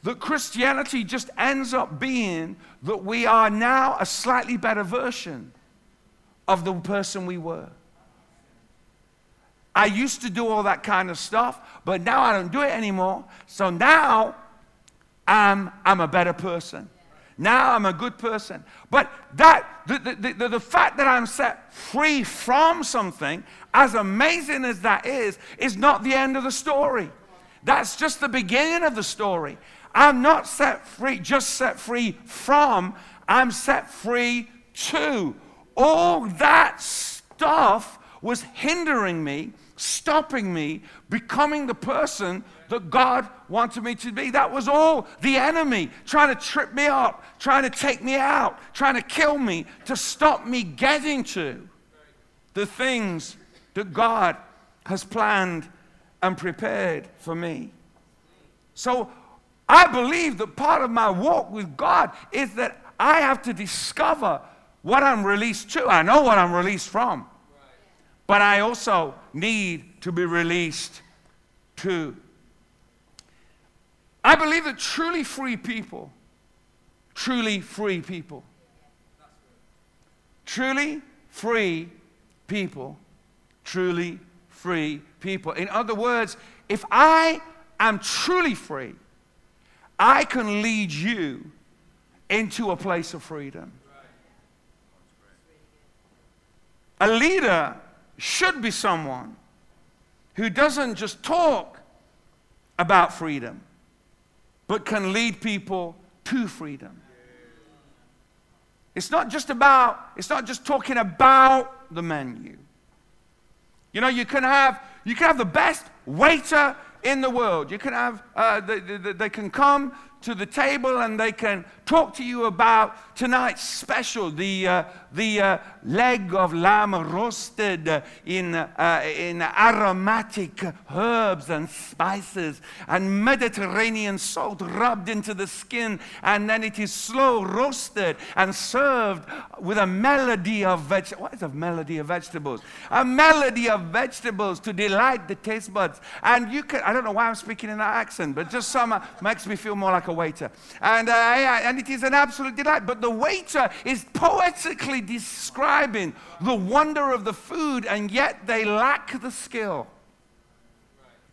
that 0.05 0.21
Christianity 0.21 1.03
just 1.03 1.31
ends 1.39 1.73
up 1.73 1.99
being 1.99 2.57
that 2.83 3.05
we 3.05 3.27
are 3.27 3.49
now 3.51 3.97
a 3.99 4.07
slightly 4.07 4.57
better 4.57 4.85
version 4.85 5.53
of 6.47 6.65
the 6.65 6.75
person 6.75 7.27
we 7.27 7.39
were. 7.39 7.69
I 9.75 9.87
used 9.87 10.23
to 10.23 10.31
do 10.31 10.47
all 10.47 10.63
that 10.65 10.83
kind 10.83 11.11
of 11.11 11.19
stuff, 11.19 11.61
but 11.85 12.01
now 12.01 12.23
I 12.23 12.33
don't 12.33 12.53
do 12.53 12.63
it 12.63 12.71
anymore. 12.71 13.25
So 13.47 13.71
now 13.71 14.37
I'm, 15.27 15.73
I'm 15.85 16.01
a 16.01 16.07
better 16.07 16.33
person. 16.33 16.89
Now 17.37 17.75
I'm 17.75 17.85
a 17.85 17.93
good 17.93 18.17
person. 18.17 18.63
But 18.91 19.11
that, 19.35 19.67
the, 19.87 19.99
the, 19.99 20.33
the, 20.33 20.49
the, 20.49 20.61
fact 20.61 20.99
that 20.99 21.09
I'm 21.09 21.27
set 21.27 21.75
free 21.75 22.23
from 22.23 22.85
something, 22.85 23.43
as 23.73 23.95
amazing 23.95 24.65
as 24.65 24.83
that 24.83 25.05
is, 25.05 25.39
is 25.59 25.77
not 25.77 26.05
the 26.05 26.15
end 26.15 26.37
of 26.37 26.45
the 26.45 26.53
story. 26.53 27.11
That's 27.65 27.97
just 27.97 28.21
the 28.21 28.29
beginning 28.29 28.87
of 28.87 28.95
the 28.95 29.03
story. 29.03 29.59
I'm 29.93 30.23
not 30.23 30.47
set 30.47 30.87
free, 30.87 31.19
just 31.19 31.51
set 31.51 31.81
free 31.81 32.17
from, 32.25 32.95
I'm 33.27 33.51
set 33.51 33.91
free 33.91 34.49
to. 34.75 35.35
All 35.77 36.27
that 36.27 36.81
stuff 36.81 37.99
was 38.23 38.43
hindering 38.55 39.23
me, 39.23 39.53
stopping 39.77 40.53
me, 40.53 40.83
becoming 41.11 41.67
the 41.67 41.75
person 41.75 42.43
that 42.71 42.91
God 42.91 43.29
wanted 43.49 43.83
me 43.83 43.95
to 43.97 44.13
be. 44.13 44.31
That 44.31 44.51
was 44.51 44.67
all 44.67 45.07
the 45.21 45.37
enemy 45.37 45.91
trying 46.07 46.35
to 46.35 46.41
trip 46.41 46.73
me 46.73 46.87
up, 46.87 47.23
trying 47.39 47.65
to 47.65 47.71
take 47.71 48.03
me 48.03 48.15
out, 48.15 48.59
trying 48.73 48.95
to 48.95 49.03
kill 49.03 49.37
me, 49.37 49.67
to 49.85 49.97
stop 49.97 50.47
me 50.47 50.63
getting 50.63 51.23
to 51.25 51.69
the 52.55 52.65
things 52.65 53.37
that 53.75 53.93
God 53.93 54.37
has 54.87 55.05
planned 55.05 55.69
and 56.23 56.39
prepared 56.39 57.09
for 57.19 57.35
me. 57.35 57.73
So 58.75 59.11
I 59.69 59.87
believe 59.87 60.39
that 60.39 60.57
part 60.57 60.83
of 60.83 60.91
my 60.91 61.11
walk 61.11 61.51
with 61.51 61.77
God 61.77 62.13
is 62.33 62.55
that 62.55 62.81
I 62.99 63.21
have 63.21 63.43
to 63.43 63.53
discover 63.53 64.41
what 64.85 65.03
I'm 65.03 65.25
released 65.25 65.71
to. 65.73 65.89
I 65.89 66.03
know 66.03 66.23
what 66.23 66.39
I'm 66.39 66.53
released 66.53 66.91
from, 66.91 67.27
but 68.27 68.41
I 68.43 68.61
also 68.61 69.15
need 69.33 70.01
to 70.03 70.13
be 70.13 70.25
released 70.27 71.01
to. 71.77 72.15
I 74.23 74.37
believe 74.37 74.65
that 74.65 74.79
truly 74.79 75.25
free 75.25 75.57
people, 75.57 76.13
truly 77.15 77.61
free 77.61 78.03
people, 78.03 78.45
truly 80.45 81.01
free 81.31 81.89
people, 82.47 82.99
truly 83.65 84.21
free 84.51 85.01
people. 85.21 85.53
In 85.53 85.71
other 85.71 85.95
words, 85.95 86.37
if 86.69 86.85
I 86.91 87.41
am 87.81 87.99
truly 88.01 88.55
free, 88.55 88.95
I 89.99 90.25
can 90.25 90.61
lead 90.61 90.93
you 90.93 91.51
into 92.29 92.71
a 92.71 92.77
place 92.77 93.15
of 93.15 93.23
freedom. 93.23 93.73
A 97.05 97.09
leader 97.09 97.77
should 98.17 98.63
be 98.63 98.71
someone 98.71 99.37
who 100.37 100.49
doesn't 100.49 100.95
just 100.95 101.23
talk 101.23 101.81
about 102.79 103.13
freedom, 103.13 103.61
but 104.67 104.87
can 104.87 105.13
lead 105.13 105.43
people 105.43 105.97
to 106.25 106.49
freedom. 106.49 106.99
It's 108.95 109.11
not 109.11 109.29
just 109.29 109.51
about, 109.51 110.01
it's 110.17 110.31
not 110.31 110.47
just 110.47 110.65
talking 110.65 110.97
about 110.97 111.93
the 111.95 112.01
menu. 112.01 112.57
You 113.93 114.01
know, 114.01 114.09
you 114.09 114.25
can 114.25 114.43
have, 114.43 114.81
you 115.05 115.15
can 115.15 115.27
have 115.27 115.37
the 115.37 115.45
best 115.45 115.85
waiter 116.07 116.75
in 117.03 117.21
the 117.21 117.29
world. 117.29 117.71
You 117.71 117.77
can 117.77 117.93
have, 117.93 118.23
uh, 118.35 118.61
they, 118.61 118.81
they, 118.81 119.13
they 119.13 119.29
can 119.29 119.51
come 119.51 119.93
to 120.25 120.35
the 120.35 120.47
table 120.47 120.99
and 120.99 121.21
they 121.21 121.33
can 121.33 121.65
talk 121.85 122.15
to 122.15 122.25
you 122.25 122.47
about 122.47 123.15
tonight's 123.15 123.63
special, 123.63 124.31
the, 124.31 124.67
uh, 124.67 124.85
the 125.13 125.41
uh, 125.41 125.59
leg 125.85 126.35
of 126.35 126.55
lamb 126.55 126.95
roasted 126.95 128.03
in, 128.25 128.55
uh, 128.55 129.03
in 129.17 129.43
aromatic 129.43 130.65
herbs 130.91 131.51
and 131.51 131.69
spices 131.69 132.61
and 132.89 133.25
Mediterranean 133.25 134.17
salt 134.19 134.61
rubbed 134.63 135.09
into 135.09 135.35
the 135.35 135.47
skin, 135.47 136.01
and 136.23 136.49
then 136.49 136.65
it 136.65 136.79
is 136.79 136.93
slow 136.93 137.45
roasted 137.45 138.17
and 138.37 138.55
served 138.55 139.29
with 139.61 139.79
a 139.79 139.87
melody 139.87 140.65
of 140.65 140.81
vegetables. 140.81 141.23
What 141.23 141.35
is 141.35 141.43
a 141.43 141.49
melody 141.49 141.99
of 141.99 142.07
vegetables? 142.07 142.61
A 142.91 143.05
melody 143.05 143.69
of 143.69 143.83
vegetables 143.83 144.59
to 144.61 144.73
delight 144.73 145.29
the 145.29 145.35
taste 145.35 145.73
buds. 145.73 146.01
And 146.23 146.51
you 146.51 146.63
can, 146.63 146.81
I 146.83 146.93
don't 146.93 147.05
know 147.05 147.13
why 147.13 147.29
I'm 147.29 147.35
speaking 147.35 147.69
in 147.69 147.79
that 147.79 147.95
accent, 147.95 148.35
but 148.35 148.51
just 148.51 148.69
some 148.69 149.01
makes 149.21 149.47
me 149.47 149.57
feel 149.57 149.77
more 149.77 149.93
like 149.93 150.09
a 150.09 150.14
waiter. 150.15 150.51
And, 150.81 151.09
uh, 151.09 151.13
and 151.13 151.79
it 151.79 151.89
is 151.89 152.03
an 152.03 152.15
absolute 152.15 152.57
delight. 152.57 152.87
But 152.87 153.01
the 153.01 153.11
waiter 153.11 153.71
is 153.85 154.05
poetically 154.13 155.01
describing 155.01 156.15
the 156.41 156.55
wonder 156.55 157.13
of 157.13 157.25
the 157.25 157.35
food, 157.35 157.85
and 157.87 158.11
yet 158.11 158.47
they 158.47 158.65
lack 158.65 159.21
the 159.21 159.31
skill 159.31 159.87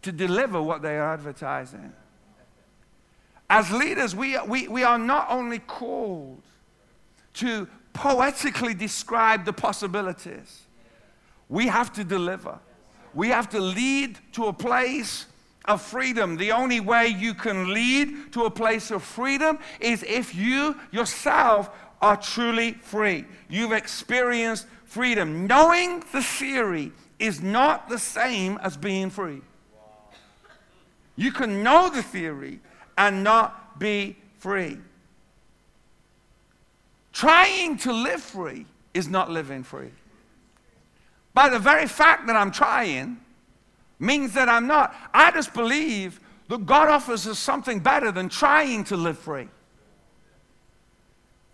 to 0.01 0.11
deliver 0.11 0.61
what 0.61 0.81
they 0.81 0.97
are 0.97 1.13
advertising. 1.13 1.93
As 3.49 3.71
leaders, 3.71 4.15
we, 4.15 4.39
we, 4.47 4.67
we 4.67 4.83
are 4.83 4.97
not 4.97 5.27
only 5.29 5.59
called 5.59 6.41
to 7.33 7.67
poetically 7.93 8.73
describe 8.73 9.45
the 9.45 9.53
possibilities, 9.53 10.61
we 11.49 11.67
have 11.67 11.91
to 11.93 12.03
deliver. 12.03 12.57
We 13.13 13.27
have 13.27 13.49
to 13.49 13.59
lead 13.59 14.17
to 14.33 14.45
a 14.45 14.53
place 14.53 15.25
of 15.65 15.81
freedom. 15.81 16.37
The 16.37 16.51
only 16.51 16.79
way 16.79 17.07
you 17.07 17.33
can 17.33 17.73
lead 17.73 18.33
to 18.33 18.45
a 18.45 18.51
place 18.51 18.91
of 18.91 19.03
freedom 19.03 19.59
is 19.79 20.03
if 20.03 20.33
you 20.33 20.75
yourself 20.91 21.69
are 22.01 22.17
truly 22.17 22.73
free. 22.73 23.25
You've 23.47 23.71
experienced 23.71 24.65
freedom. 24.85 25.47
Knowing 25.47 26.03
the 26.11 26.23
theory 26.23 26.91
is 27.19 27.41
not 27.41 27.89
the 27.89 27.99
same 27.99 28.57
as 28.63 28.75
being 28.75 29.09
free. 29.09 29.41
You 31.15 31.31
can 31.31 31.61
know 31.61 31.89
the 31.89 32.01
theory 32.01 32.59
and 32.97 33.23
not 33.23 33.79
be 33.79 34.17
free. 34.39 34.79
Trying 37.13 37.77
to 37.79 37.93
live 37.93 38.21
free 38.21 38.65
is 38.93 39.07
not 39.07 39.29
living 39.29 39.63
free. 39.63 39.91
By 41.33 41.49
the 41.49 41.59
very 41.59 41.87
fact 41.87 42.27
that 42.27 42.35
I'm 42.35 42.51
trying, 42.51 43.19
means 44.01 44.33
that 44.33 44.49
I'm 44.49 44.67
not. 44.67 44.93
I 45.13 45.31
just 45.31 45.53
believe 45.53 46.19
that 46.49 46.65
God 46.65 46.89
offers 46.89 47.27
us 47.27 47.39
something 47.39 47.79
better 47.79 48.11
than 48.11 48.27
trying 48.27 48.83
to 48.85 48.97
live 48.97 49.17
free. 49.17 49.47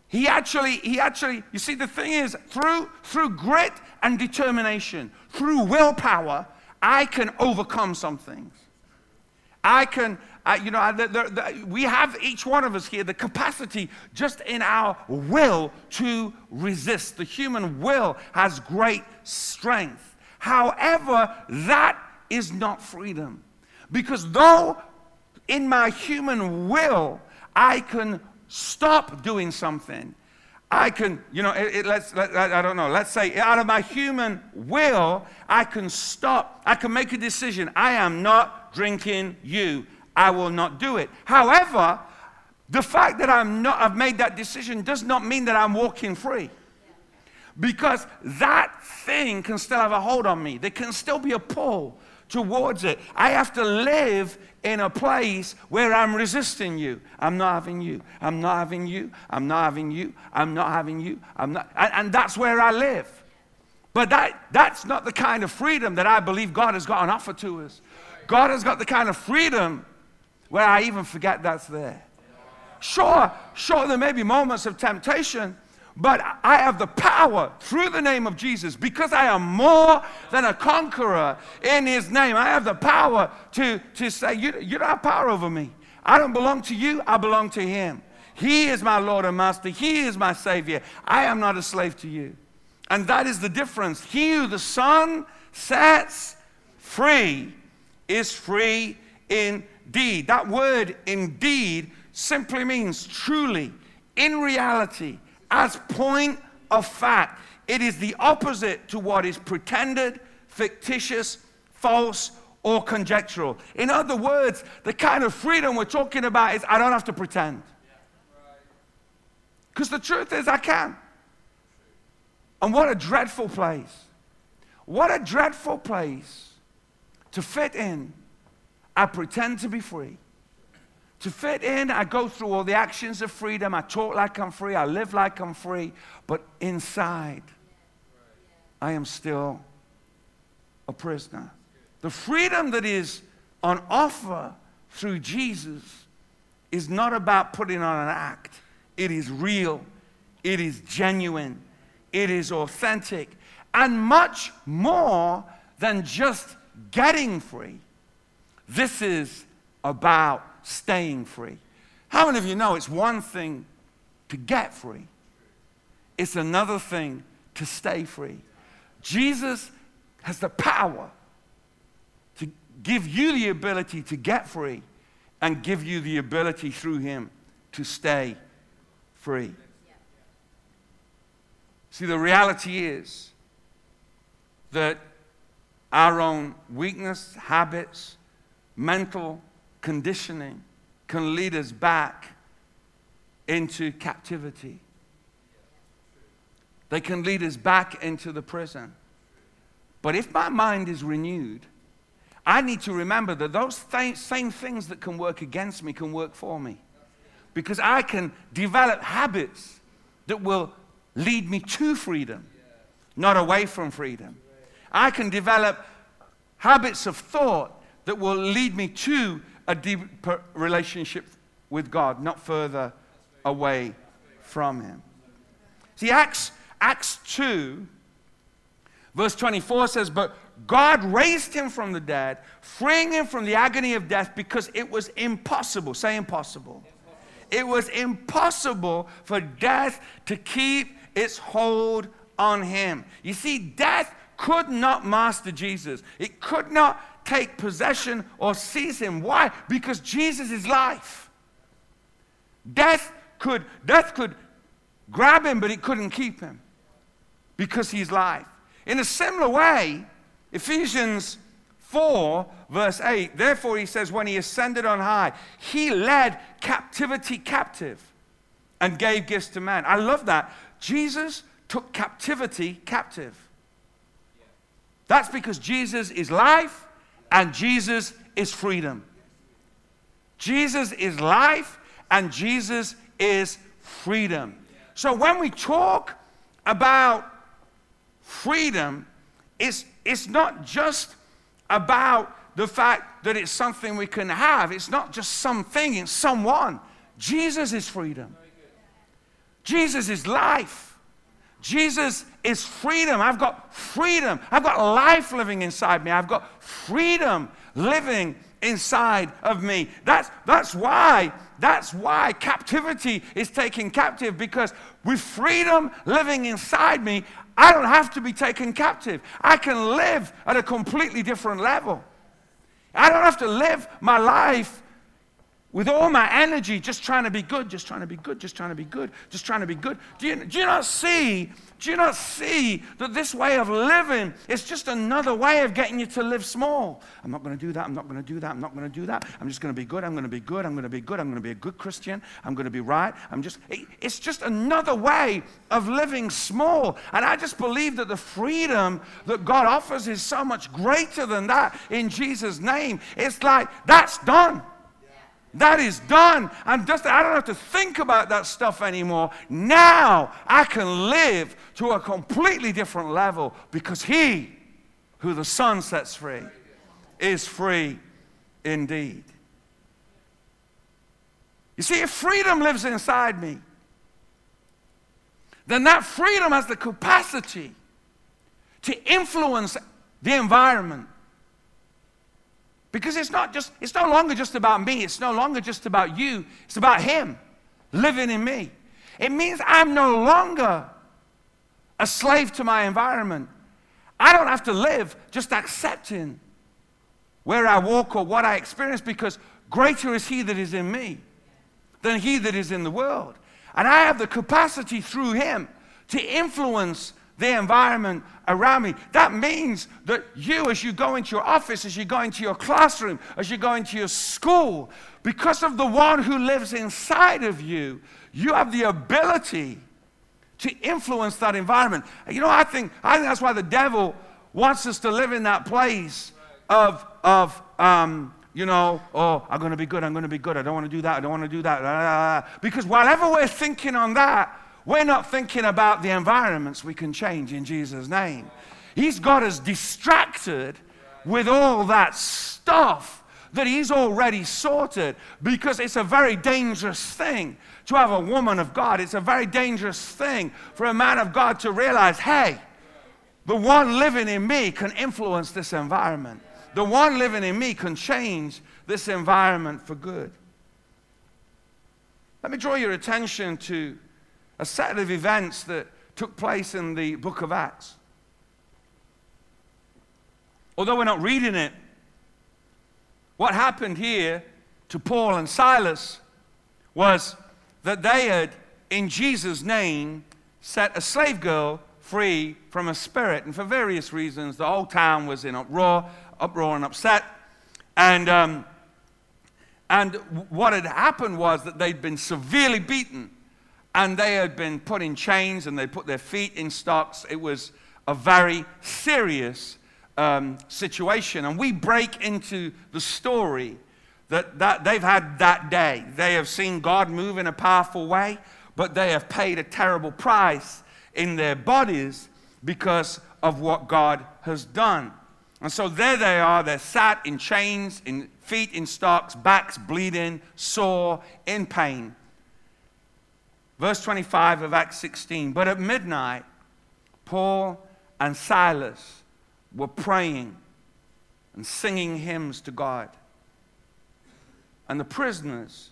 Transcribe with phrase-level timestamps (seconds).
[0.07, 5.63] He actually, he actually, you see, the thing is, through, through grit and determination, through
[5.63, 6.47] willpower,
[6.81, 8.53] I can overcome some things.
[9.63, 10.17] I can,
[10.63, 14.39] you know, the, the, the, we have each one of us here the capacity just
[14.41, 17.17] in our will to resist.
[17.17, 20.15] The human will has great strength.
[20.39, 23.43] However, that is not freedom.
[23.91, 24.77] Because though
[25.47, 27.21] in my human will
[27.55, 30.13] I can stop doing something,
[30.69, 33.65] I can, you know, it, it, let's, let, I don't know, let's say out of
[33.65, 37.71] my human will, I can stop, I can make a decision.
[37.75, 39.87] I am not drinking you.
[40.15, 41.09] I will not do it.
[41.23, 41.99] However,
[42.69, 46.15] the fact that I'm not, I've made that decision does not mean that I'm walking
[46.15, 46.49] free
[47.59, 50.57] because that thing can still have a hold on me.
[50.57, 51.97] There can still be a pull
[52.29, 52.99] towards it.
[53.15, 57.01] I have to live in a place where I'm resisting you.
[57.19, 58.01] I'm not having you.
[58.21, 59.11] I'm not having you.
[59.29, 60.13] I'm not having you.
[60.33, 61.19] I'm not having you.
[61.35, 61.71] I'm not.
[61.75, 63.23] And, and that's where I live.
[63.93, 67.09] But that, that's not the kind of freedom that I believe God has got on
[67.09, 67.81] offer to us.
[68.27, 69.85] God has got the kind of freedom
[70.49, 72.03] where I even forget that's there.
[72.79, 75.57] Sure, sure, there may be moments of temptation,
[75.99, 80.45] but I have the power through the name of Jesus because I am more than
[80.45, 82.35] a conqueror in his name.
[82.35, 85.71] I have the power to, to say, you, you don't have power over me.
[86.05, 88.03] I don't belong to you, I belong to him.
[88.35, 89.69] He is my Lord and Master.
[89.69, 90.83] He is my Savior.
[91.03, 92.37] I am not a slave to you.
[92.91, 94.03] And that is the difference.
[94.05, 96.35] He who the Son sets
[96.77, 97.53] free
[98.07, 98.97] is free
[99.29, 100.27] indeed.
[100.27, 103.73] That word indeed simply means truly,
[104.15, 105.17] in reality,
[105.51, 106.39] as point
[106.71, 107.41] of fact.
[107.67, 111.39] It is the opposite to what is pretended, fictitious,
[111.73, 112.31] false,
[112.63, 113.57] or conjectural.
[113.75, 117.13] In other words, the kind of freedom we're talking about is I don't have to
[117.13, 117.63] pretend.
[119.73, 120.95] Because the truth is, I can.
[122.61, 124.05] And what a dreadful place.
[124.85, 126.53] What a dreadful place
[127.31, 128.13] to fit in.
[128.95, 130.17] I pretend to be free.
[131.21, 133.73] To fit in, I go through all the actions of freedom.
[133.73, 134.75] I talk like I'm free.
[134.75, 135.91] I live like I'm free.
[136.27, 137.43] But inside,
[138.81, 139.59] I am still
[140.87, 141.51] a prisoner.
[142.01, 143.21] The freedom that is
[143.63, 144.53] on offer
[144.91, 146.05] through Jesus
[146.71, 148.61] is not about putting on an act,
[148.97, 149.81] it is real,
[150.43, 151.59] it is genuine,
[152.13, 153.29] it is authentic,
[153.73, 155.43] and much more
[155.79, 156.55] than just
[156.91, 157.79] getting free.
[158.67, 159.45] This is
[159.83, 161.57] about staying free.
[162.09, 163.65] How many of you know it's one thing
[164.29, 165.07] to get free,
[166.17, 167.23] it's another thing
[167.55, 168.39] to stay free?
[169.01, 169.71] Jesus
[170.23, 171.09] has the power
[172.39, 172.51] to
[172.83, 174.81] give you the ability to get free
[175.41, 177.29] and give you the ability through Him
[177.71, 178.35] to stay
[179.15, 179.53] free.
[181.91, 183.29] See, the reality is
[184.71, 184.99] that
[185.93, 188.17] our own weakness, habits,
[188.75, 189.41] mental
[189.81, 190.63] conditioning
[191.07, 192.35] can lead us back
[193.47, 194.79] into captivity.
[196.89, 198.93] They can lead us back into the prison.
[200.01, 201.65] But if my mind is renewed,
[202.45, 206.13] I need to remember that those th- same things that can work against me can
[206.13, 206.77] work for me.
[207.53, 209.81] Because I can develop habits
[210.27, 210.71] that will
[211.15, 212.47] lead me to freedom,
[213.15, 214.37] not away from freedom.
[214.91, 215.85] I can develop
[216.57, 221.25] habits of thought that will lead me to a deeper relationship
[221.69, 222.93] with God, not further
[223.43, 223.93] away
[224.41, 225.01] from Him.
[225.95, 227.87] See, Acts, Acts 2,
[229.15, 233.93] verse 24 says, But God raised him from the dead, freeing him from the agony
[233.93, 235.93] of death because it was impossible.
[235.93, 236.83] Say impossible.
[237.51, 243.05] It was impossible for death to keep its hold on him.
[243.23, 249.21] You see, death could not master Jesus, it could not take possession or seize him.
[249.21, 249.51] Why?
[249.67, 251.29] Because Jesus is life.
[252.73, 254.33] Death could, death could
[255.11, 256.61] grab him, but it couldn't keep him
[257.57, 258.47] because he's life.
[258.85, 260.05] In a similar way,
[260.53, 261.37] Ephesians
[261.79, 268.01] 4, verse 8, therefore he says, when he ascended on high, he led captivity captive
[268.79, 269.83] and gave gifts to man.
[269.85, 270.53] I love that.
[270.79, 273.37] Jesus took captivity captive.
[275.07, 276.85] That's because Jesus is life
[277.31, 279.03] and Jesus is freedom.
[280.37, 281.79] Jesus is life
[282.11, 284.55] and Jesus is freedom.
[284.93, 286.15] So when we talk
[286.65, 287.25] about
[288.21, 289.07] freedom,
[289.59, 291.15] it's, it's not just
[291.69, 294.71] about the fact that it's something we can have.
[294.71, 296.79] It's not just something, it's someone.
[297.17, 298.35] Jesus is freedom.
[299.63, 300.96] Jesus is life.
[301.67, 303.19] Jesus is freedom.
[303.19, 304.39] I've got freedom.
[304.51, 306.11] I've got life living inside me.
[306.11, 309.89] I've got freedom living inside of me.
[310.05, 317.25] That's, that's why, that's why captivity is taken captive because with freedom living inside me,
[317.57, 319.19] I don't have to be taken captive.
[319.41, 322.01] I can live at a completely different level.
[322.95, 324.81] I don't have to live my life
[325.77, 328.57] with all my energy just trying to be good, just trying to be good, just
[328.57, 329.95] trying to be good, just trying to be good.
[330.17, 331.51] Do you, do you not see?
[331.77, 335.99] Do you not see that this way of living is just another way of getting
[335.99, 337.03] you to live small?
[337.23, 337.85] I'm not going to do that.
[337.85, 338.49] I'm not going to do that.
[338.49, 339.27] I'm not going to do that.
[339.39, 340.03] I'm just going to be good.
[340.03, 340.65] I'm going to be good.
[340.65, 341.19] I'm going to be good.
[341.19, 342.23] I'm going to be a good Christian.
[342.43, 343.13] I'm going to be right.
[343.29, 343.59] I'm just,
[344.01, 346.97] it's just another way of living small.
[347.13, 351.45] And I just believe that the freedom that God offers is so much greater than
[351.45, 352.99] that in Jesus' name.
[353.15, 354.63] It's like, that's done.
[355.53, 356.51] That is done.
[356.65, 359.31] I'm just, I don't have to think about that stuff anymore.
[359.49, 364.51] Now I can live to a completely different level because He
[365.19, 366.43] who the Son sets free
[367.19, 367.99] is free
[368.63, 369.23] indeed.
[371.75, 373.59] You see, if freedom lives inside me,
[375.65, 377.73] then that freedom has the capacity
[378.83, 379.77] to influence
[380.21, 381.07] the environment
[382.91, 385.03] because it's not just, it's no longer just about me.
[385.03, 386.45] It's no longer just about you.
[386.65, 387.37] It's about Him
[387.91, 388.71] living in me.
[389.19, 390.89] It means I'm no longer
[391.99, 393.49] a slave to my environment.
[394.19, 396.39] I don't have to live just accepting
[397.43, 401.19] where I walk or what I experience because greater is He that is in me
[402.01, 403.35] than He that is in the world.
[403.75, 405.67] And I have the capacity through Him
[406.09, 408.95] to influence the environment around me.
[409.11, 412.55] That means that you, as you go into your office, as you go into your
[412.55, 414.89] classroom, as you go into your school,
[415.23, 418.01] because of the one who lives inside of you,
[418.33, 419.79] you have the ability
[420.59, 422.05] to influence that environment.
[422.29, 424.15] You know, I think, I think that's why the devil
[424.53, 426.31] wants us to live in that place
[426.69, 430.39] of, of um, you know, oh, I'm going to be good, I'm going to be
[430.39, 432.61] good, I don't want to do that, I don't want to do that.
[432.61, 437.51] Because whatever we're thinking on that, we're not thinking about the environments we can change
[437.51, 438.49] in Jesus' name.
[438.95, 440.79] He's got us distracted
[441.25, 443.21] with all that stuff
[443.51, 448.73] that He's already sorted because it's a very dangerous thing to have a woman of
[448.73, 449.01] God.
[449.01, 452.57] It's a very dangerous thing for a man of God to realize hey,
[453.45, 456.41] the one living in me can influence this environment.
[456.75, 460.31] The one living in me can change this environment for good.
[462.41, 463.97] Let me draw your attention to
[464.59, 467.95] a set of events that took place in the book of Acts.
[470.77, 471.71] Although we're not reading it,
[473.37, 474.43] what happened here
[474.89, 476.19] to Paul and Silas
[476.93, 477.35] was
[477.83, 478.51] that they had,
[478.89, 480.25] in Jesus' name,
[480.61, 483.45] set a slave girl free from a spirit.
[483.45, 487.23] And for various reasons, the whole town was in uproar, uproar and upset.
[487.95, 488.65] And, um,
[489.89, 490.15] and
[490.49, 493.29] what had happened was that they'd been severely beaten
[493.95, 497.25] and they had been put in chains and they put their feet in stocks.
[497.29, 497.71] It was
[498.07, 499.77] a very serious
[500.17, 501.45] um, situation.
[501.45, 503.77] And we break into the story
[504.29, 506.05] that, that they've had that day.
[506.15, 508.37] They have seen God move in a powerful way,
[508.75, 512.29] but they have paid a terrible price in their bodies
[512.63, 515.11] because of what God has done.
[515.61, 520.41] And so there they are, they're sat in chains, in feet in stocks, backs bleeding,
[520.55, 522.15] sore, in pain.
[523.79, 525.51] Verse 25 of Acts 16.
[525.53, 526.43] But at midnight,
[527.25, 527.79] Paul
[528.19, 529.23] and Silas
[529.75, 530.55] were praying
[531.55, 533.09] and singing hymns to God.
[534.89, 535.89] And the prisoners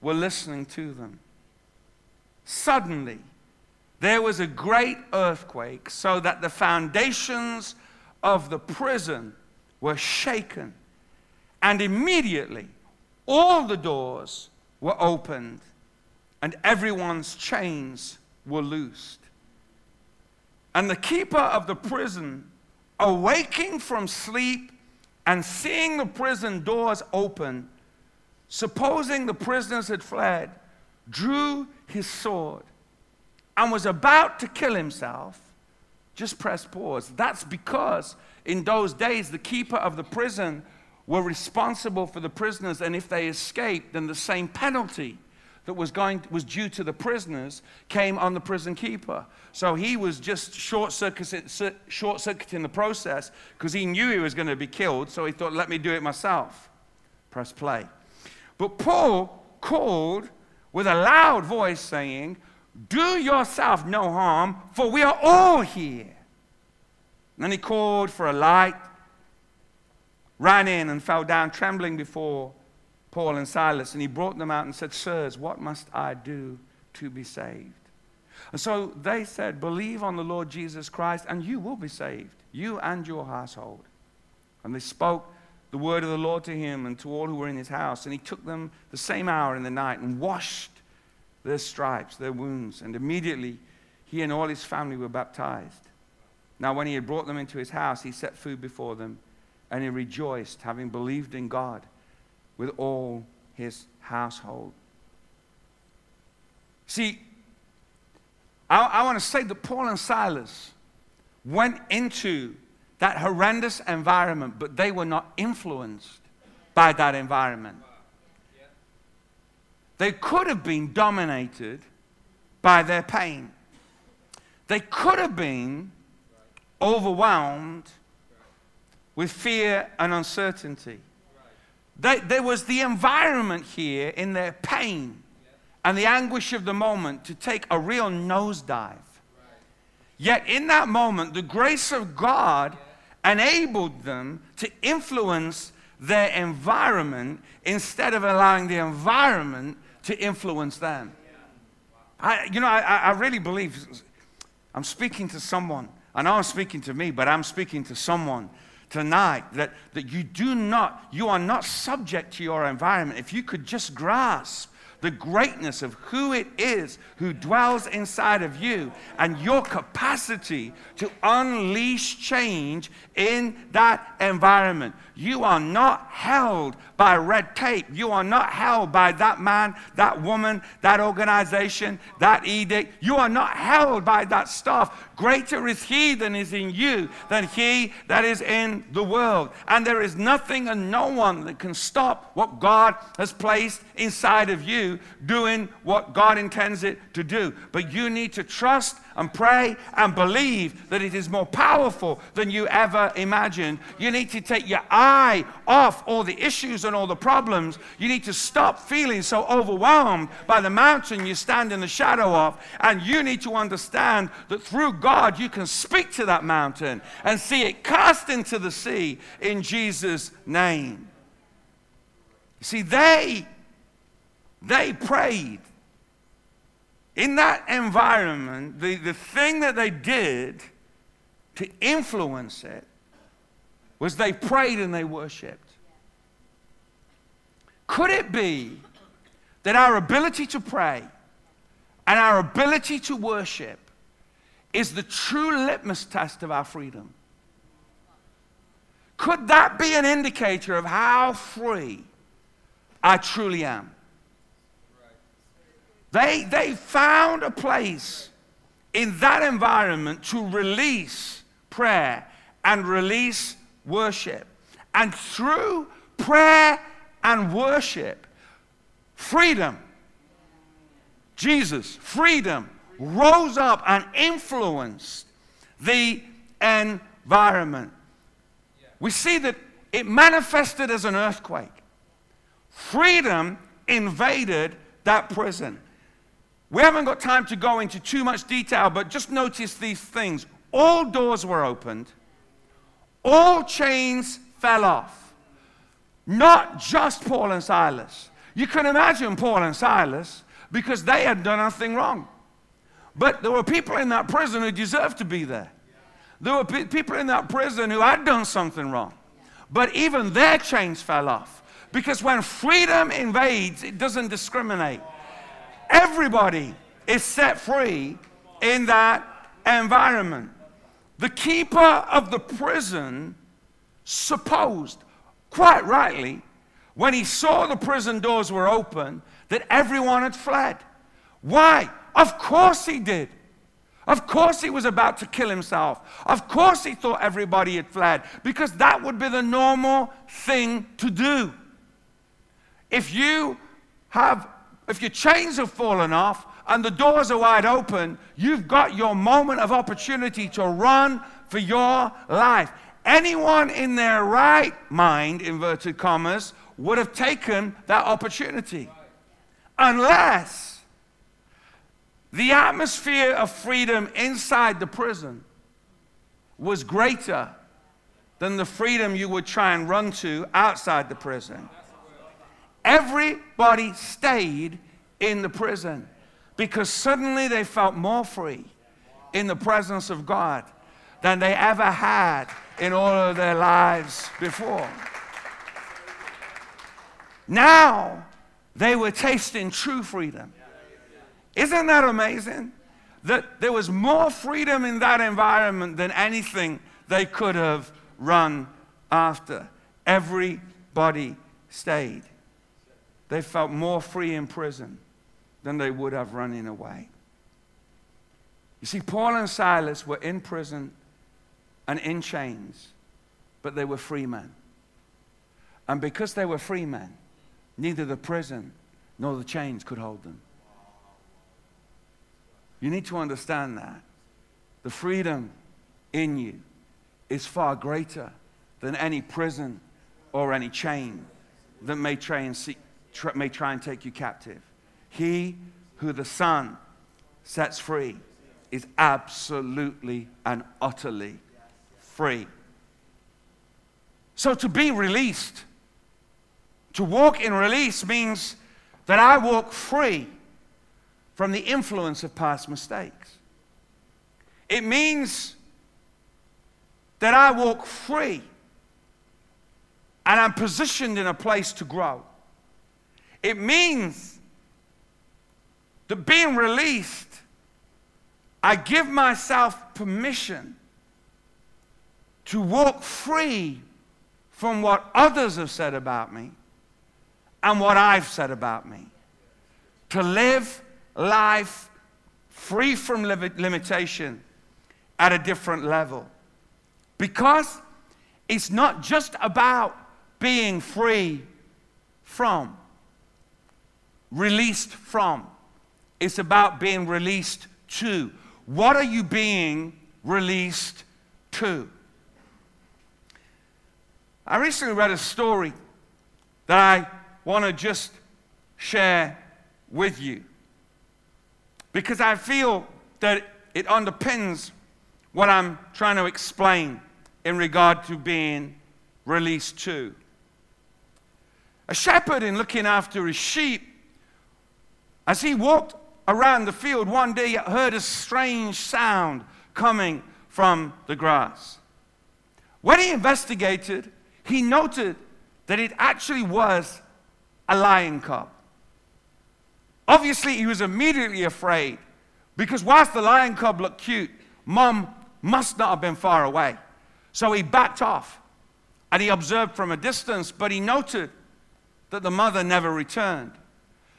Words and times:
were 0.00 0.14
listening 0.14 0.66
to 0.66 0.92
them. 0.92 1.18
Suddenly, 2.44 3.18
there 4.00 4.22
was 4.22 4.40
a 4.40 4.46
great 4.46 4.98
earthquake, 5.12 5.90
so 5.90 6.20
that 6.20 6.42
the 6.42 6.48
foundations 6.48 7.74
of 8.22 8.50
the 8.50 8.58
prison 8.58 9.34
were 9.80 9.96
shaken. 9.96 10.74
And 11.62 11.82
immediately, 11.82 12.68
all 13.26 13.66
the 13.66 13.76
doors 13.76 14.50
were 14.80 15.00
opened 15.00 15.60
and 16.46 16.54
everyone's 16.62 17.34
chains 17.34 18.18
were 18.46 18.62
loosed. 18.62 19.18
And 20.76 20.88
the 20.88 20.94
keeper 20.94 21.40
of 21.40 21.66
the 21.66 21.74
prison, 21.74 22.48
awaking 23.00 23.80
from 23.80 24.06
sleep 24.06 24.70
and 25.26 25.44
seeing 25.44 25.96
the 25.96 26.06
prison 26.06 26.62
doors 26.62 27.02
open, 27.12 27.68
supposing 28.46 29.26
the 29.26 29.34
prisoners 29.34 29.88
had 29.88 30.04
fled, 30.04 30.52
drew 31.10 31.66
his 31.88 32.06
sword 32.06 32.62
and 33.56 33.72
was 33.72 33.84
about 33.84 34.38
to 34.38 34.46
kill 34.46 34.76
himself. 34.76 35.40
Just 36.14 36.38
press 36.38 36.64
pause. 36.64 37.10
That's 37.16 37.42
because 37.42 38.14
in 38.44 38.62
those 38.62 38.92
days, 38.92 39.32
the 39.32 39.38
keeper 39.38 39.78
of 39.78 39.96
the 39.96 40.04
prison 40.04 40.62
were 41.08 41.22
responsible 41.22 42.06
for 42.06 42.20
the 42.20 42.30
prisoners, 42.30 42.80
and 42.80 42.94
if 42.94 43.08
they 43.08 43.26
escaped, 43.26 43.94
then 43.94 44.06
the 44.06 44.14
same 44.14 44.46
penalty 44.46 45.18
that 45.66 45.74
was, 45.74 45.90
going, 45.90 46.22
was 46.30 46.44
due 46.44 46.68
to 46.70 46.82
the 46.82 46.92
prisoners 46.92 47.62
came 47.88 48.18
on 48.18 48.34
the 48.34 48.40
prison 48.40 48.74
keeper. 48.74 49.26
So 49.52 49.74
he 49.74 49.96
was 49.96 50.18
just 50.18 50.54
short 50.54 50.92
circuiting 50.92 52.62
the 52.62 52.70
process 52.72 53.30
because 53.58 53.72
he 53.72 53.84
knew 53.84 54.10
he 54.10 54.18
was 54.18 54.34
going 54.34 54.48
to 54.48 54.56
be 54.56 54.66
killed. 54.66 55.10
So 55.10 55.26
he 55.26 55.32
thought, 55.32 55.52
let 55.52 55.68
me 55.68 55.78
do 55.78 55.92
it 55.92 56.02
myself. 56.02 56.70
Press 57.30 57.52
play. 57.52 57.84
But 58.58 58.78
Paul 58.78 59.44
called 59.60 60.30
with 60.72 60.86
a 60.86 60.94
loud 60.94 61.44
voice, 61.44 61.80
saying, 61.80 62.36
Do 62.88 63.18
yourself 63.18 63.86
no 63.86 64.10
harm, 64.12 64.56
for 64.72 64.90
we 64.90 65.02
are 65.02 65.18
all 65.22 65.62
here. 65.62 66.02
And 67.36 67.44
then 67.44 67.50
he 67.50 67.58
called 67.58 68.10
for 68.10 68.28
a 68.28 68.32
light, 68.32 68.74
ran 70.38 70.68
in, 70.68 70.88
and 70.90 71.02
fell 71.02 71.24
down 71.24 71.50
trembling 71.50 71.96
before 71.96 72.52
Paul 73.16 73.38
and 73.38 73.48
Silas, 73.48 73.94
and 73.94 74.02
he 74.02 74.08
brought 74.08 74.36
them 74.36 74.50
out 74.50 74.66
and 74.66 74.74
said, 74.74 74.92
Sirs, 74.92 75.38
what 75.38 75.58
must 75.58 75.88
I 75.94 76.12
do 76.12 76.58
to 76.92 77.08
be 77.08 77.24
saved? 77.24 77.72
And 78.52 78.60
so 78.60 78.92
they 79.00 79.24
said, 79.24 79.58
Believe 79.58 80.02
on 80.02 80.16
the 80.16 80.22
Lord 80.22 80.50
Jesus 80.50 80.90
Christ, 80.90 81.24
and 81.26 81.42
you 81.42 81.58
will 81.58 81.76
be 81.76 81.88
saved, 81.88 82.34
you 82.52 82.78
and 82.80 83.08
your 83.08 83.24
household. 83.24 83.84
And 84.64 84.74
they 84.74 84.80
spoke 84.80 85.32
the 85.70 85.78
word 85.78 86.04
of 86.04 86.10
the 86.10 86.18
Lord 86.18 86.44
to 86.44 86.54
him 86.54 86.84
and 86.84 86.98
to 86.98 87.10
all 87.10 87.26
who 87.26 87.36
were 87.36 87.48
in 87.48 87.56
his 87.56 87.68
house. 87.68 88.04
And 88.04 88.12
he 88.12 88.18
took 88.18 88.44
them 88.44 88.70
the 88.90 88.98
same 88.98 89.30
hour 89.30 89.56
in 89.56 89.62
the 89.62 89.70
night 89.70 90.00
and 90.00 90.20
washed 90.20 90.72
their 91.42 91.56
stripes, 91.56 92.16
their 92.16 92.32
wounds. 92.32 92.82
And 92.82 92.94
immediately 92.94 93.56
he 94.04 94.20
and 94.20 94.30
all 94.30 94.48
his 94.48 94.62
family 94.62 94.98
were 94.98 95.08
baptized. 95.08 95.88
Now, 96.58 96.74
when 96.74 96.86
he 96.86 96.92
had 96.92 97.06
brought 97.06 97.26
them 97.26 97.38
into 97.38 97.56
his 97.56 97.70
house, 97.70 98.02
he 98.02 98.12
set 98.12 98.36
food 98.36 98.60
before 98.60 98.94
them, 98.94 99.20
and 99.70 99.82
he 99.82 99.88
rejoiced, 99.88 100.60
having 100.60 100.90
believed 100.90 101.34
in 101.34 101.48
God 101.48 101.86
with 102.58 102.70
all 102.76 103.26
his 103.54 103.86
household. 104.00 104.72
See, 106.86 107.20
I, 108.70 108.80
I 108.84 109.02
want 109.02 109.18
to 109.18 109.24
say 109.24 109.42
that 109.42 109.62
Paul 109.62 109.88
and 109.88 109.98
Silas 109.98 110.72
went 111.44 111.80
into 111.90 112.54
that 112.98 113.18
horrendous 113.18 113.80
environment, 113.86 114.58
but 114.58 114.76
they 114.76 114.90
were 114.90 115.04
not 115.04 115.32
influenced 115.36 116.20
by 116.74 116.92
that 116.92 117.14
environment. 117.14 117.76
They 119.98 120.12
could 120.12 120.46
have 120.46 120.62
been 120.62 120.92
dominated 120.92 121.80
by 122.62 122.82
their 122.82 123.02
pain. 123.02 123.52
They 124.68 124.80
could 124.80 125.18
have 125.18 125.36
been 125.36 125.92
overwhelmed 126.82 127.90
with 129.14 129.30
fear 129.30 129.90
and 129.98 130.12
uncertainty. 130.12 131.00
They, 131.98 132.20
there 132.20 132.42
was 132.42 132.64
the 132.64 132.80
environment 132.80 133.64
here 133.64 134.08
in 134.08 134.32
their 134.32 134.52
pain 134.52 135.22
and 135.84 135.96
the 135.96 136.06
anguish 136.06 136.52
of 136.52 136.64
the 136.64 136.74
moment 136.74 137.24
to 137.26 137.34
take 137.34 137.64
a 137.70 137.78
real 137.78 138.10
nosedive. 138.10 138.96
Yet 140.18 140.46
in 140.46 140.66
that 140.68 140.88
moment, 140.88 141.34
the 141.34 141.42
grace 141.42 141.92
of 141.92 142.16
God 142.16 142.76
enabled 143.24 144.02
them 144.02 144.42
to 144.56 144.70
influence 144.82 145.72
their 145.98 146.28
environment 146.30 147.40
instead 147.64 148.14
of 148.14 148.24
allowing 148.24 148.68
the 148.68 148.76
environment 148.76 149.78
to 150.04 150.18
influence 150.18 150.78
them. 150.78 151.12
I, 152.20 152.48
you 152.52 152.60
know, 152.60 152.66
I, 152.66 152.80
I 152.80 153.10
really 153.12 153.38
believe 153.38 153.86
I'm 154.74 154.84
speaking 154.84 155.28
to 155.28 155.40
someone. 155.40 155.88
I 156.14 156.22
know 156.22 156.34
I'm 156.34 156.42
speaking 156.42 156.80
to 156.82 156.94
me, 156.94 157.10
but 157.10 157.28
I'm 157.28 157.42
speaking 157.42 157.84
to 157.84 157.94
someone 157.94 158.48
tonight 158.96 159.44
that, 159.52 159.74
that 159.92 160.10
you 160.10 160.22
do 160.22 160.54
not, 160.54 161.06
you 161.12 161.28
are 161.28 161.38
not 161.38 161.66
subject 161.66 162.32
to 162.32 162.42
your 162.42 162.64
environment. 162.64 163.20
If 163.20 163.30
you 163.30 163.42
could 163.42 163.66
just 163.66 163.94
grasp 163.94 164.72
the 165.02 165.10
greatness 165.10 165.82
of 165.82 165.92
who 165.94 166.32
it 166.32 166.46
is 166.56 166.98
who 167.16 167.34
dwells 167.34 167.86
inside 167.88 168.42
of 168.42 168.56
you 168.62 168.90
and 169.18 169.38
your 169.40 169.60
capacity 169.60 170.72
to 170.96 171.10
unleash 171.22 172.18
change 172.18 172.90
in 173.16 173.54
that 173.72 174.16
environment. 174.18 174.94
You 175.16 175.44
are 175.44 175.58
not 175.58 176.08
held 176.10 176.76
by 176.98 177.16
red 177.16 177.56
tape. 177.56 177.86
You 177.90 178.12
are 178.12 178.22
not 178.22 178.50
held 178.50 178.92
by 178.92 179.12
that 179.12 179.40
man, 179.40 179.74
that 179.94 180.22
woman, 180.22 180.60
that 180.82 181.00
organization, 181.00 181.98
that 182.20 182.46
edict. 182.46 183.02
You 183.02 183.16
are 183.16 183.28
not 183.28 183.56
held 183.56 184.04
by 184.04 184.26
that 184.26 184.48
stuff. 184.48 185.08
Greater 185.16 185.66
is 185.66 185.82
he 185.82 186.14
that 186.16 186.34
is 186.34 186.52
in 186.52 186.70
you 186.70 187.08
than 187.30 187.44
he 187.48 187.94
that 188.08 188.26
is 188.26 188.42
in 188.42 188.84
the 188.92 189.02
world. 189.02 189.50
And 189.66 189.86
there 189.86 190.02
is 190.02 190.16
nothing 190.16 190.68
and 190.68 190.90
no 190.90 191.08
one 191.08 191.46
that 191.46 191.58
can 191.58 191.72
stop 191.72 192.32
what 192.34 192.60
God 192.60 192.94
has 193.16 193.32
placed 193.32 193.80
inside 193.96 194.50
of 194.50 194.62
you 194.62 194.98
doing 195.24 195.70
what 195.82 196.12
God 196.12 196.36
intends 196.36 196.84
it 196.84 196.98
to 197.14 197.24
do. 197.24 197.54
But 197.72 197.90
you 197.90 198.10
need 198.10 198.34
to 198.34 198.44
trust 198.44 198.98
and 199.16 199.32
pray 199.32 199.76
and 199.94 200.14
believe 200.14 200.88
that 200.90 201.02
it 201.02 201.14
is 201.14 201.28
more 201.28 201.46
powerful 201.46 202.20
than 202.34 202.50
you 202.50 202.66
ever 202.68 203.12
imagined. 203.16 203.78
You 203.98 204.10
need 204.10 204.30
to 204.30 204.40
take 204.40 204.68
your 204.68 204.82
eye 204.90 205.44
off 205.66 206.04
all 206.06 206.22
the 206.22 206.40
issues 206.40 206.84
and 206.84 206.94
all 206.94 207.06
the 207.06 207.16
problems. 207.16 207.78
You 207.98 208.08
need 208.08 208.24
to 208.24 208.32
stop 208.32 208.78
feeling 208.78 209.22
so 209.22 209.44
overwhelmed 209.46 210.28
by 210.46 210.60
the 210.60 210.70
mountain 210.70 211.26
you 211.26 211.34
stand 211.34 211.72
in 211.72 211.80
the 211.80 211.88
shadow 211.88 212.34
of. 212.34 212.62
And 212.80 213.02
you 213.02 213.22
need 213.22 213.42
to 213.42 213.54
understand 213.54 214.30
that 214.48 214.62
through 214.62 214.94
God, 214.94 215.38
you 215.38 215.48
can 215.48 215.66
speak 215.66 216.12
to 216.12 216.26
that 216.26 216.44
mountain 216.44 217.02
and 217.24 217.40
see 217.40 217.62
it 217.62 217.82
cast 217.82 218.28
into 218.28 218.58
the 218.58 218.70
sea 218.70 219.18
in 219.40 219.62
Jesus' 219.62 220.30
name. 220.44 221.08
See, 222.60 222.82
they, 222.82 223.46
they 224.62 224.92
prayed 224.92 225.60
in 227.16 227.36
that 227.36 227.66
environment, 227.68 228.78
the, 228.78 228.96
the 228.96 229.14
thing 229.14 229.60
that 229.60 229.74
they 229.74 229.88
did 229.88 230.62
to 231.56 231.68
influence 231.80 232.62
it 232.62 232.86
was 233.98 234.16
they 234.16 234.32
prayed 234.32 234.78
and 234.78 234.94
they 234.94 235.04
worshiped. 235.04 235.70
Could 237.86 238.10
it 238.10 238.30
be 238.30 238.78
that 239.62 239.74
our 239.74 239.96
ability 239.96 240.46
to 240.48 240.60
pray 240.60 241.02
and 242.06 242.18
our 242.18 242.38
ability 242.38 243.00
to 243.00 243.16
worship 243.16 243.78
is 244.74 244.94
the 244.94 245.02
true 245.02 245.66
litmus 245.66 246.04
test 246.04 246.42
of 246.42 246.50
our 246.50 246.64
freedom? 246.64 247.14
Could 249.16 249.48
that 249.48 249.78
be 249.78 249.94
an 249.94 250.04
indicator 250.04 250.76
of 250.76 250.84
how 250.84 251.32
free 251.32 252.04
I 253.02 253.16
truly 253.16 253.64
am? 253.64 253.95
They, 256.16 256.44
they 256.44 256.72
found 256.72 257.42
a 257.42 257.50
place 257.50 258.30
in 258.94 259.18
that 259.18 259.42
environment 259.42 260.22
to 260.24 260.48
release 260.48 261.42
prayer 261.68 262.26
and 262.64 262.88
release 262.88 263.54
worship. 263.84 264.46
And 264.94 265.14
through 265.14 265.88
prayer 266.16 266.80
and 267.22 267.52
worship, 267.52 268.26
freedom, 269.14 269.78
Jesus, 271.36 271.96
freedom, 271.96 272.70
rose 272.98 273.58
up 273.58 273.82
and 273.86 274.02
influenced 274.14 275.26
the 275.82 276.22
environment. 276.62 277.92
We 279.00 279.10
see 279.10 279.36
that 279.40 279.56
it 279.92 280.06
manifested 280.06 280.90
as 280.90 281.04
an 281.04 281.14
earthquake. 281.14 281.82
Freedom 282.70 283.58
invaded 283.86 284.76
that 285.04 285.28
prison. 285.28 285.78
We 286.70 286.82
haven't 286.82 287.04
got 287.04 287.20
time 287.20 287.46
to 287.46 287.56
go 287.56 287.80
into 287.80 288.00
too 288.00 288.24
much 288.24 288.46
detail, 288.46 288.90
but 288.90 289.08
just 289.08 289.30
notice 289.30 289.74
these 289.74 290.00
things. 290.00 290.46
All 290.72 291.04
doors 291.04 291.46
were 291.46 291.64
opened, 291.64 292.12
all 293.24 293.62
chains 293.64 294.38
fell 294.58 294.84
off. 294.84 295.34
Not 296.26 296.80
just 296.80 297.24
Paul 297.24 297.52
and 297.52 297.62
Silas. 297.62 298.30
You 298.54 298.66
can 298.66 298.86
imagine 298.86 299.36
Paul 299.36 299.62
and 299.62 299.76
Silas 299.76 300.42
because 300.72 301.04
they 301.04 301.22
had 301.22 301.42
done 301.42 301.58
nothing 301.58 301.94
wrong. 301.94 302.26
But 303.14 303.42
there 303.42 303.52
were 303.52 303.62
people 303.62 303.96
in 303.96 304.08
that 304.08 304.28
prison 304.28 304.62
who 304.62 304.72
deserved 304.72 305.18
to 305.18 305.24
be 305.24 305.44
there. 305.44 305.70
There 306.40 306.54
were 306.54 306.64
pe- 306.64 306.84
people 306.84 307.16
in 307.16 307.28
that 307.28 307.48
prison 307.48 307.90
who 307.90 308.00
had 308.00 308.24
done 308.24 308.44
something 308.44 308.90
wrong. 308.90 309.14
But 309.70 309.94
even 309.94 310.32
their 310.32 310.58
chains 310.58 311.00
fell 311.00 311.28
off. 311.28 311.62
Because 311.92 312.22
when 312.22 312.42
freedom 312.42 313.10
invades, 313.10 313.82
it 313.82 313.96
doesn't 313.98 314.28
discriminate. 314.28 315.00
Everybody 315.90 316.74
is 317.06 317.22
set 317.22 317.60
free 317.60 318.18
in 318.60 318.86
that 318.86 319.26
environment. 319.66 320.50
The 321.18 321.28
keeper 321.30 321.78
of 321.78 322.30
the 322.30 322.38
prison 322.38 323.34
supposed, 324.04 324.98
quite 325.50 325.84
rightly, 325.84 326.42
when 326.94 327.14
he 327.14 327.24
saw 327.24 327.66
the 327.66 327.76
prison 327.76 328.20
doors 328.20 328.50
were 328.50 328.68
open, 328.68 329.22
that 329.48 329.66
everyone 329.70 330.22
had 330.22 330.34
fled. 330.34 330.78
Why? 331.42 331.90
Of 332.14 332.38
course 332.38 332.86
he 332.86 332.98
did. 332.98 333.28
Of 334.06 334.26
course 334.26 334.60
he 334.62 334.70
was 334.70 334.84
about 334.84 335.18
to 335.18 335.26
kill 335.26 335.50
himself. 335.50 336.00
Of 336.26 336.48
course 336.48 336.84
he 336.84 336.94
thought 336.94 337.20
everybody 337.20 337.76
had 337.76 337.88
fled 337.88 338.22
because 338.44 338.72
that 338.74 339.02
would 339.02 339.18
be 339.18 339.28
the 339.28 339.42
normal 339.42 340.12
thing 340.28 340.86
to 340.98 341.10
do. 341.10 341.52
If 342.90 343.12
you 343.12 343.56
have 344.10 344.48
if 344.88 345.00
your 345.00 345.10
chains 345.10 345.56
have 345.56 345.70
fallen 345.70 346.12
off 346.12 346.46
and 346.68 346.84
the 346.84 346.90
doors 346.90 347.30
are 347.30 347.38
wide 347.38 347.66
open, 347.66 348.18
you've 348.36 348.68
got 348.68 348.96
your 348.96 349.14
moment 349.14 349.60
of 349.60 349.72
opportunity 349.72 350.48
to 350.50 350.64
run 350.64 351.20
for 351.48 351.58
your 351.58 352.12
life. 352.28 352.70
Anyone 353.04 353.70
in 353.70 353.94
their 353.94 354.24
right 354.24 354.74
mind, 354.90 355.42
inverted 355.42 355.96
commas, 355.96 356.52
would 356.76 356.98
have 356.98 357.12
taken 357.12 357.74
that 357.86 358.04
opportunity. 358.04 358.88
Unless 359.78 360.80
the 362.32 362.52
atmosphere 362.52 363.32
of 363.32 363.50
freedom 363.50 364.10
inside 364.14 364.80
the 364.80 364.86
prison 364.86 365.44
was 366.58 366.84
greater 366.84 367.50
than 368.38 368.56
the 368.56 368.64
freedom 368.64 369.16
you 369.16 369.28
would 369.28 369.46
try 369.46 369.74
and 369.74 369.88
run 369.88 370.10
to 370.10 370.46
outside 370.52 371.08
the 371.08 371.14
prison. 371.14 371.68
Everybody 372.86 373.92
stayed 373.94 374.78
in 375.18 375.42
the 375.42 375.48
prison 375.48 376.08
because 376.56 376.88
suddenly 376.88 377.48
they 377.48 377.64
felt 377.64 377.96
more 377.96 378.24
free 378.24 378.64
in 379.32 379.48
the 379.48 379.56
presence 379.56 380.08
of 380.08 380.24
God 380.24 380.64
than 381.20 381.40
they 381.40 381.52
ever 381.52 381.90
had 381.90 382.46
in 382.78 382.92
all 382.92 383.12
of 383.12 383.36
their 383.36 383.56
lives 383.56 384.30
before. 384.38 384.88
Now 387.48 388.24
they 388.76 388.94
were 388.94 389.10
tasting 389.10 389.72
true 389.72 390.04
freedom. 390.04 390.52
Isn't 391.56 391.88
that 391.88 392.04
amazing? 392.04 392.70
That 393.24 393.60
there 393.60 393.72
was 393.72 393.90
more 393.90 394.30
freedom 394.30 394.84
in 394.84 395.00
that 395.00 395.20
environment 395.20 395.96
than 395.96 396.12
anything 396.12 396.78
they 397.08 397.26
could 397.26 397.56
have 397.56 397.90
run 398.18 398.68
after. 399.10 399.68
Everybody 400.06 401.34
stayed. 401.68 402.22
They 403.28 403.42
felt 403.42 403.70
more 403.70 404.00
free 404.00 404.34
in 404.34 404.46
prison 404.46 404.98
than 405.62 405.78
they 405.78 405.90
would 405.90 406.12
have 406.12 406.34
running 406.34 406.66
away. 406.66 407.08
You 408.80 408.86
see, 408.86 409.00
Paul 409.00 409.36
and 409.36 409.50
Silas 409.50 410.06
were 410.06 410.18
in 410.18 410.40
prison 410.40 410.92
and 411.88 411.98
in 412.00 412.20
chains, 412.20 412.88
but 413.62 413.74
they 413.74 413.84
were 413.84 413.96
free 413.96 414.26
men. 414.26 414.52
And 415.88 416.00
because 416.00 416.34
they 416.34 416.44
were 416.44 416.58
free 416.58 416.86
men, 416.86 417.16
neither 417.76 418.04
the 418.04 418.16
prison 418.16 418.72
nor 419.18 419.36
the 419.36 419.44
chains 419.44 419.82
could 419.82 419.98
hold 419.98 420.22
them. 420.22 420.40
You 422.80 422.90
need 422.90 423.06
to 423.06 423.16
understand 423.16 423.78
that. 423.78 424.02
The 424.82 424.90
freedom 424.90 425.50
in 426.12 426.38
you 426.38 426.60
is 427.28 427.46
far 427.46 427.74
greater 427.74 428.30
than 428.80 428.94
any 428.94 429.22
prison 429.22 429.80
or 430.32 430.52
any 430.52 430.68
chain 430.68 431.26
that 431.82 431.96
may 431.96 432.16
try 432.16 432.40
and 432.40 432.56
seek, 432.56 432.78
may 433.34 433.48
try 433.48 433.72
and 433.72 433.82
take 433.82 434.04
you 434.04 434.10
captive. 434.10 434.60
He 435.08 435.56
who 435.96 436.12
the 436.12 436.24
Son 436.24 436.76
sets 437.44 437.78
free 437.78 438.16
is 438.70 438.86
absolutely 438.98 440.28
and 440.44 440.62
utterly 440.80 441.38
free. 441.98 442.46
So 444.34 444.54
to 444.54 444.68
be 444.68 444.90
released, 444.90 445.64
to 446.94 447.04
walk 447.04 447.40
in 447.40 447.54
release 447.54 448.06
means 448.06 448.56
that 449.06 449.18
I 449.18 449.38
walk 449.38 449.72
free 449.72 450.26
from 451.34 451.52
the 451.52 451.60
influence 451.60 452.24
of 452.24 452.34
past 452.34 452.68
mistakes. 452.68 453.38
It 454.68 454.82
means 454.82 455.54
that 457.20 457.34
I 457.34 457.52
walk 457.52 457.86
free 457.86 458.42
and 460.26 460.40
I'm 460.40 460.52
positioned 460.52 461.18
in 461.18 461.26
a 461.26 461.34
place 461.34 461.72
to 461.74 461.84
grow. 461.84 462.22
It 463.46 463.58
means 463.58 464.40
that 466.08 466.16
being 466.16 466.56
released, 466.56 467.42
I 468.60 468.74
give 468.74 469.08
myself 469.08 469.94
permission 469.94 470.74
to 472.46 472.60
walk 472.60 473.04
free 473.04 473.82
from 474.50 474.82
what 474.82 475.08
others 475.14 475.54
have 475.58 475.70
said 475.70 475.94
about 475.94 476.34
me 476.34 476.50
and 477.62 477.78
what 477.78 477.96
I've 477.96 478.26
said 478.26 478.50
about 478.50 478.88
me. 478.88 479.06
To 480.08 480.24
live 480.24 480.82
life 481.14 481.88
free 482.48 482.96
from 482.96 483.22
limitation 483.22 484.42
at 485.20 485.32
a 485.32 485.38
different 485.38 485.84
level. 485.84 486.26
Because 487.16 487.80
it's 488.48 488.72
not 488.72 489.02
just 489.04 489.36
about 489.40 489.96
being 490.40 490.80
free 490.80 491.42
from, 492.24 492.76
released 494.30 494.90
from. 494.90 495.46
It's 496.20 496.38
about 496.38 496.80
being 496.80 497.06
released 497.06 497.66
to. 497.88 498.32
What 498.66 498.96
are 498.96 499.04
you 499.04 499.22
being 499.22 499.92
released 500.24 501.04
to? 501.52 501.88
I 504.46 504.58
recently 504.58 504.94
read 504.94 505.10
a 505.10 505.18
story 505.18 505.72
that 506.66 506.78
I 506.78 507.08
want 507.44 507.64
to 507.64 507.72
just 507.72 508.12
share 508.76 509.38
with 509.90 510.20
you 510.20 510.42
because 511.92 512.20
I 512.20 512.34
feel 512.34 512.86
that 513.20 513.44
it 513.74 513.86
underpins 513.86 514.70
what 515.32 515.48
I'm 515.48 515.78
trying 515.92 516.16
to 516.16 516.26
explain 516.26 517.00
in 517.44 517.56
regard 517.56 518.04
to 518.04 518.16
being 518.16 518.76
released 519.24 519.78
to. 519.80 520.14
A 521.88 521.94
shepherd, 521.94 522.42
in 522.42 522.58
looking 522.58 522.86
after 522.86 523.26
his 523.26 523.36
sheep, 523.36 523.82
as 525.26 525.40
he 525.40 525.54
walked 525.54 525.94
around 526.28 526.64
the 526.64 526.72
field 526.72 527.08
one 527.08 527.34
day, 527.34 527.50
he 527.50 527.56
heard 527.56 527.94
a 527.94 528.00
strange 528.00 528.76
sound 528.76 529.44
coming 529.74 530.22
from 530.48 530.92
the 531.06 531.16
grass. 531.16 531.78
When 532.80 533.00
he 533.00 533.10
investigated, 533.10 534.10
he 534.44 534.62
noted 534.62 535.16
that 535.66 535.80
it 535.80 535.92
actually 535.98 536.42
was 536.42 537.02
a 537.68 537.76
lion 537.76 538.20
cub. 538.20 538.48
Obviously, 540.08 540.56
he 540.56 540.66
was 540.66 540.80
immediately 540.80 541.42
afraid 541.42 541.98
because 542.56 542.84
whilst 542.84 543.12
the 543.12 543.22
lion 543.22 543.56
cub 543.56 543.80
looked 543.80 543.98
cute, 543.98 544.30
mom 544.64 545.12
must 545.42 545.78
not 545.78 545.90
have 545.90 546.00
been 546.00 546.14
far 546.14 546.44
away. 546.44 546.76
So 547.32 547.52
he 547.52 547.62
backed 547.62 548.02
off 548.02 548.40
and 549.10 549.20
he 549.20 549.28
observed 549.28 549.74
from 549.74 549.90
a 549.90 549.96
distance, 549.96 550.52
but 550.52 550.70
he 550.70 550.80
noted 550.80 551.30
that 552.10 552.22
the 552.22 552.30
mother 552.30 552.62
never 552.62 552.92
returned. 552.92 553.52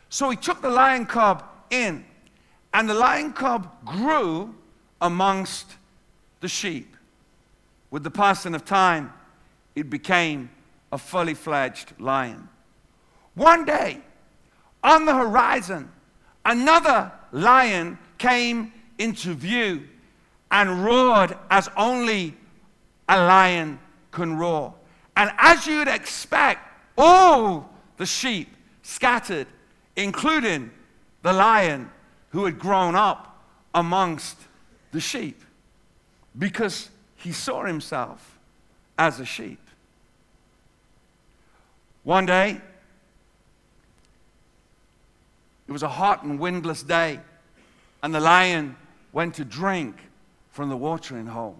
So 0.10 0.30
he 0.30 0.38
took 0.38 0.62
the 0.62 0.70
lion 0.70 1.06
cub 1.06 1.44
in, 1.70 2.06
and 2.74 2.90
the 2.90 2.94
lion 2.94 3.34
cub 3.34 3.86
grew 3.86 4.56
amongst 5.02 5.76
the 6.42 6.48
sheep. 6.48 6.96
With 7.92 8.04
the 8.04 8.12
passing 8.12 8.56
of 8.56 8.66
time, 8.66 9.14
it 9.76 9.90
became 9.90 10.50
a 10.92 10.98
fully 10.98 11.34
fledged 11.34 11.94
lion. 12.00 12.50
One 13.36 13.66
day, 13.66 14.02
on 14.84 15.06
the 15.06 15.14
horizon, 15.14 15.92
another 16.46 17.12
lion 17.32 17.98
came 18.18 18.74
into 18.98 19.34
view 19.34 19.88
and 20.50 20.84
roared 20.84 21.38
as 21.50 21.70
only 21.76 22.36
a 23.10 23.18
lion 23.18 23.80
can 24.12 24.38
roar. 24.38 24.74
And 25.16 25.32
as 25.38 25.68
you'd 25.68 25.88
expect, 25.88 26.62
all 26.98 27.70
the 27.98 28.06
sheep 28.06 28.56
scattered, 28.82 29.48
including 29.98 30.72
the 31.24 31.34
lion 31.34 31.90
who 32.30 32.46
had 32.46 32.58
grown 32.58 32.96
up 32.96 33.44
amongst 33.74 34.38
the 34.92 35.02
sheep, 35.02 35.44
because 36.38 36.90
he 37.18 37.34
saw 37.34 37.66
himself 37.66 38.38
as 38.98 39.20
a 39.20 39.26
sheep. 39.26 39.60
One 42.04 42.26
day, 42.26 42.62
it 45.68 45.72
was 45.72 45.84
a 45.84 45.90
hot 45.90 46.24
and 46.24 46.40
windless 46.40 46.84
day, 46.84 47.20
and 48.02 48.16
the 48.16 48.22
lion 48.22 48.78
went 49.12 49.36
to 49.36 49.44
drink 49.44 49.98
from 50.52 50.70
the 50.70 50.78
watering 50.78 51.28
hole. 51.28 51.60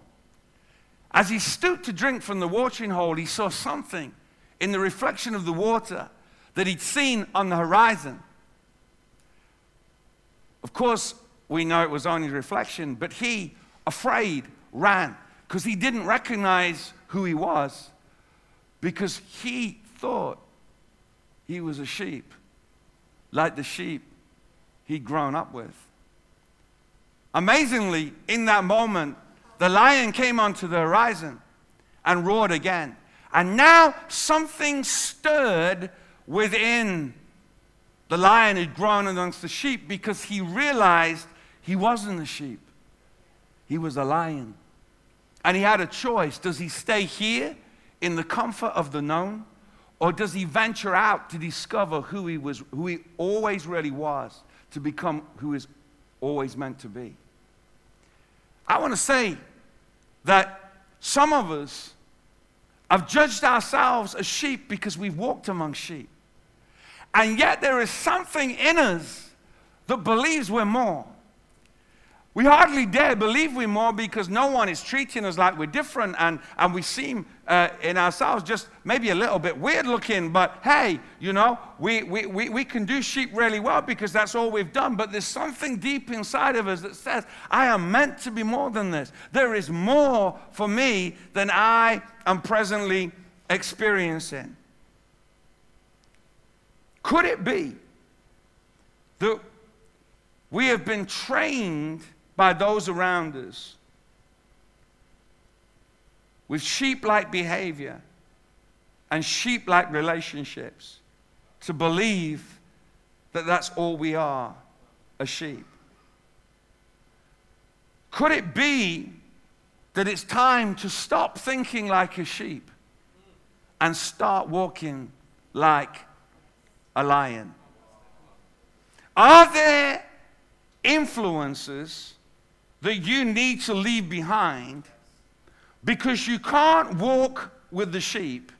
As 1.10 1.28
he 1.28 1.38
stooped 1.38 1.84
to 1.86 1.92
drink 1.92 2.22
from 2.22 2.40
the 2.40 2.48
watering 2.48 2.90
hole, 2.90 3.14
he 3.14 3.26
saw 3.26 3.48
something 3.48 4.14
in 4.60 4.72
the 4.72 4.78
reflection 4.78 5.34
of 5.34 5.44
the 5.44 5.52
water 5.52 6.08
that 6.54 6.66
he'd 6.66 6.80
seen 6.80 7.26
on 7.34 7.48
the 7.48 7.56
horizon. 7.56 8.22
Of 10.68 10.74
course, 10.74 11.14
we 11.48 11.64
know 11.64 11.82
it 11.82 11.88
was 11.88 12.04
only 12.04 12.28
reflection, 12.28 12.94
but 12.94 13.14
he, 13.14 13.54
afraid, 13.86 14.44
ran 14.70 15.16
because 15.46 15.64
he 15.64 15.74
didn't 15.74 16.04
recognize 16.04 16.92
who 17.06 17.24
he 17.24 17.32
was 17.32 17.88
because 18.82 19.22
he 19.40 19.80
thought 19.96 20.38
he 21.46 21.62
was 21.62 21.78
a 21.78 21.86
sheep, 21.86 22.34
like 23.32 23.56
the 23.56 23.62
sheep 23.62 24.02
he'd 24.84 25.06
grown 25.06 25.34
up 25.34 25.54
with. 25.54 25.74
Amazingly, 27.32 28.12
in 28.28 28.44
that 28.44 28.62
moment, 28.62 29.16
the 29.56 29.70
lion 29.70 30.12
came 30.12 30.38
onto 30.38 30.68
the 30.68 30.80
horizon 30.80 31.40
and 32.04 32.26
roared 32.26 32.52
again. 32.52 32.94
And 33.32 33.56
now 33.56 33.94
something 34.08 34.84
stirred 34.84 35.90
within 36.26 37.14
the 38.08 38.16
lion 38.16 38.56
who'd 38.56 38.74
grown 38.74 39.06
amongst 39.06 39.42
the 39.42 39.48
sheep 39.48 39.86
because 39.86 40.24
he 40.24 40.40
realized 40.40 41.26
he 41.60 41.76
wasn't 41.76 42.20
a 42.20 42.26
sheep, 42.26 42.60
he 43.68 43.78
was 43.78 43.96
a 43.96 44.04
lion. 44.04 44.54
And 45.44 45.56
he 45.56 45.62
had 45.62 45.80
a 45.80 45.86
choice. 45.86 46.38
Does 46.38 46.58
he 46.58 46.68
stay 46.68 47.04
here 47.04 47.56
in 48.00 48.16
the 48.16 48.24
comfort 48.24 48.72
of 48.74 48.92
the 48.92 49.00
known? 49.00 49.44
Or 50.00 50.12
does 50.12 50.32
he 50.32 50.44
venture 50.44 50.94
out 50.94 51.30
to 51.30 51.38
discover 51.38 52.00
who 52.00 52.26
he 52.26 52.38
was, 52.38 52.62
who 52.70 52.86
he 52.86 52.98
always 53.16 53.66
really 53.66 53.90
was, 53.90 54.40
to 54.72 54.80
become 54.80 55.22
who 55.36 55.52
he's 55.52 55.66
always 56.20 56.56
meant 56.56 56.78
to 56.80 56.88
be? 56.88 57.14
I 58.66 58.78
want 58.78 58.92
to 58.92 58.98
say 58.98 59.36
that 60.24 60.72
some 61.00 61.32
of 61.32 61.50
us 61.50 61.94
have 62.90 63.08
judged 63.08 63.44
ourselves 63.44 64.14
as 64.14 64.26
sheep 64.26 64.68
because 64.68 64.96
we've 64.96 65.16
walked 65.16 65.48
among 65.48 65.72
sheep. 65.72 66.08
And 67.14 67.38
yet 67.38 67.60
there 67.60 67.80
is 67.80 67.90
something 67.90 68.50
in 68.50 68.78
us 68.78 69.30
that 69.86 69.98
believes 69.98 70.50
we're 70.50 70.64
more. 70.64 71.06
We 72.38 72.44
hardly 72.44 72.86
dare 72.86 73.16
believe 73.16 73.56
we're 73.56 73.66
more 73.66 73.92
because 73.92 74.28
no 74.28 74.46
one 74.46 74.68
is 74.68 74.80
treating 74.80 75.24
us 75.24 75.36
like 75.36 75.58
we're 75.58 75.66
different 75.66 76.14
and, 76.20 76.38
and 76.56 76.72
we 76.72 76.82
seem 76.82 77.26
uh, 77.48 77.70
in 77.82 77.96
ourselves 77.98 78.44
just 78.44 78.68
maybe 78.84 79.10
a 79.10 79.14
little 79.16 79.40
bit 79.40 79.58
weird 79.58 79.88
looking. 79.88 80.30
But 80.30 80.56
hey, 80.62 81.00
you 81.18 81.32
know, 81.32 81.58
we, 81.80 82.04
we, 82.04 82.26
we, 82.26 82.48
we 82.48 82.64
can 82.64 82.84
do 82.84 83.02
sheep 83.02 83.30
really 83.34 83.58
well 83.58 83.82
because 83.82 84.12
that's 84.12 84.36
all 84.36 84.52
we've 84.52 84.72
done. 84.72 84.94
But 84.94 85.10
there's 85.10 85.24
something 85.24 85.78
deep 85.78 86.12
inside 86.12 86.54
of 86.54 86.68
us 86.68 86.80
that 86.82 86.94
says, 86.94 87.26
I 87.50 87.66
am 87.66 87.90
meant 87.90 88.18
to 88.18 88.30
be 88.30 88.44
more 88.44 88.70
than 88.70 88.92
this. 88.92 89.10
There 89.32 89.56
is 89.56 89.68
more 89.68 90.38
for 90.52 90.68
me 90.68 91.16
than 91.32 91.50
I 91.50 92.02
am 92.24 92.40
presently 92.40 93.10
experiencing. 93.50 94.54
Could 97.08 97.24
it 97.24 97.42
be 97.42 97.74
that 99.20 99.40
we 100.50 100.66
have 100.66 100.84
been 100.84 101.06
trained 101.06 102.02
by 102.36 102.52
those 102.52 102.86
around 102.86 103.34
us 103.34 103.76
with 106.48 106.60
sheep 106.60 107.06
like 107.06 107.32
behavior 107.32 108.02
and 109.10 109.24
sheep 109.24 109.66
like 109.66 109.90
relationships 109.90 110.98
to 111.62 111.72
believe 111.72 112.60
that 113.32 113.46
that's 113.46 113.70
all 113.70 113.96
we 113.96 114.14
are 114.14 114.54
a 115.18 115.24
sheep? 115.24 115.64
Could 118.10 118.32
it 118.32 118.52
be 118.52 119.14
that 119.94 120.06
it's 120.06 120.24
time 120.24 120.74
to 120.74 120.90
stop 120.90 121.38
thinking 121.38 121.88
like 121.88 122.18
a 122.18 122.26
sheep 122.26 122.70
and 123.80 123.96
start 123.96 124.50
walking 124.50 125.10
like 125.54 126.04
a 126.98 127.02
lion? 127.02 127.54
Are 129.16 129.52
there 129.52 130.04
influences 130.84 132.14
that 132.80 132.96
you 132.96 133.24
need 133.24 133.60
to 133.62 133.74
leave 133.74 134.08
behind 134.08 134.84
because 135.84 136.26
you 136.26 136.38
can't 136.38 136.94
walk 136.94 137.52
with 137.70 137.92
the 137.92 138.00
sheep 138.00 138.52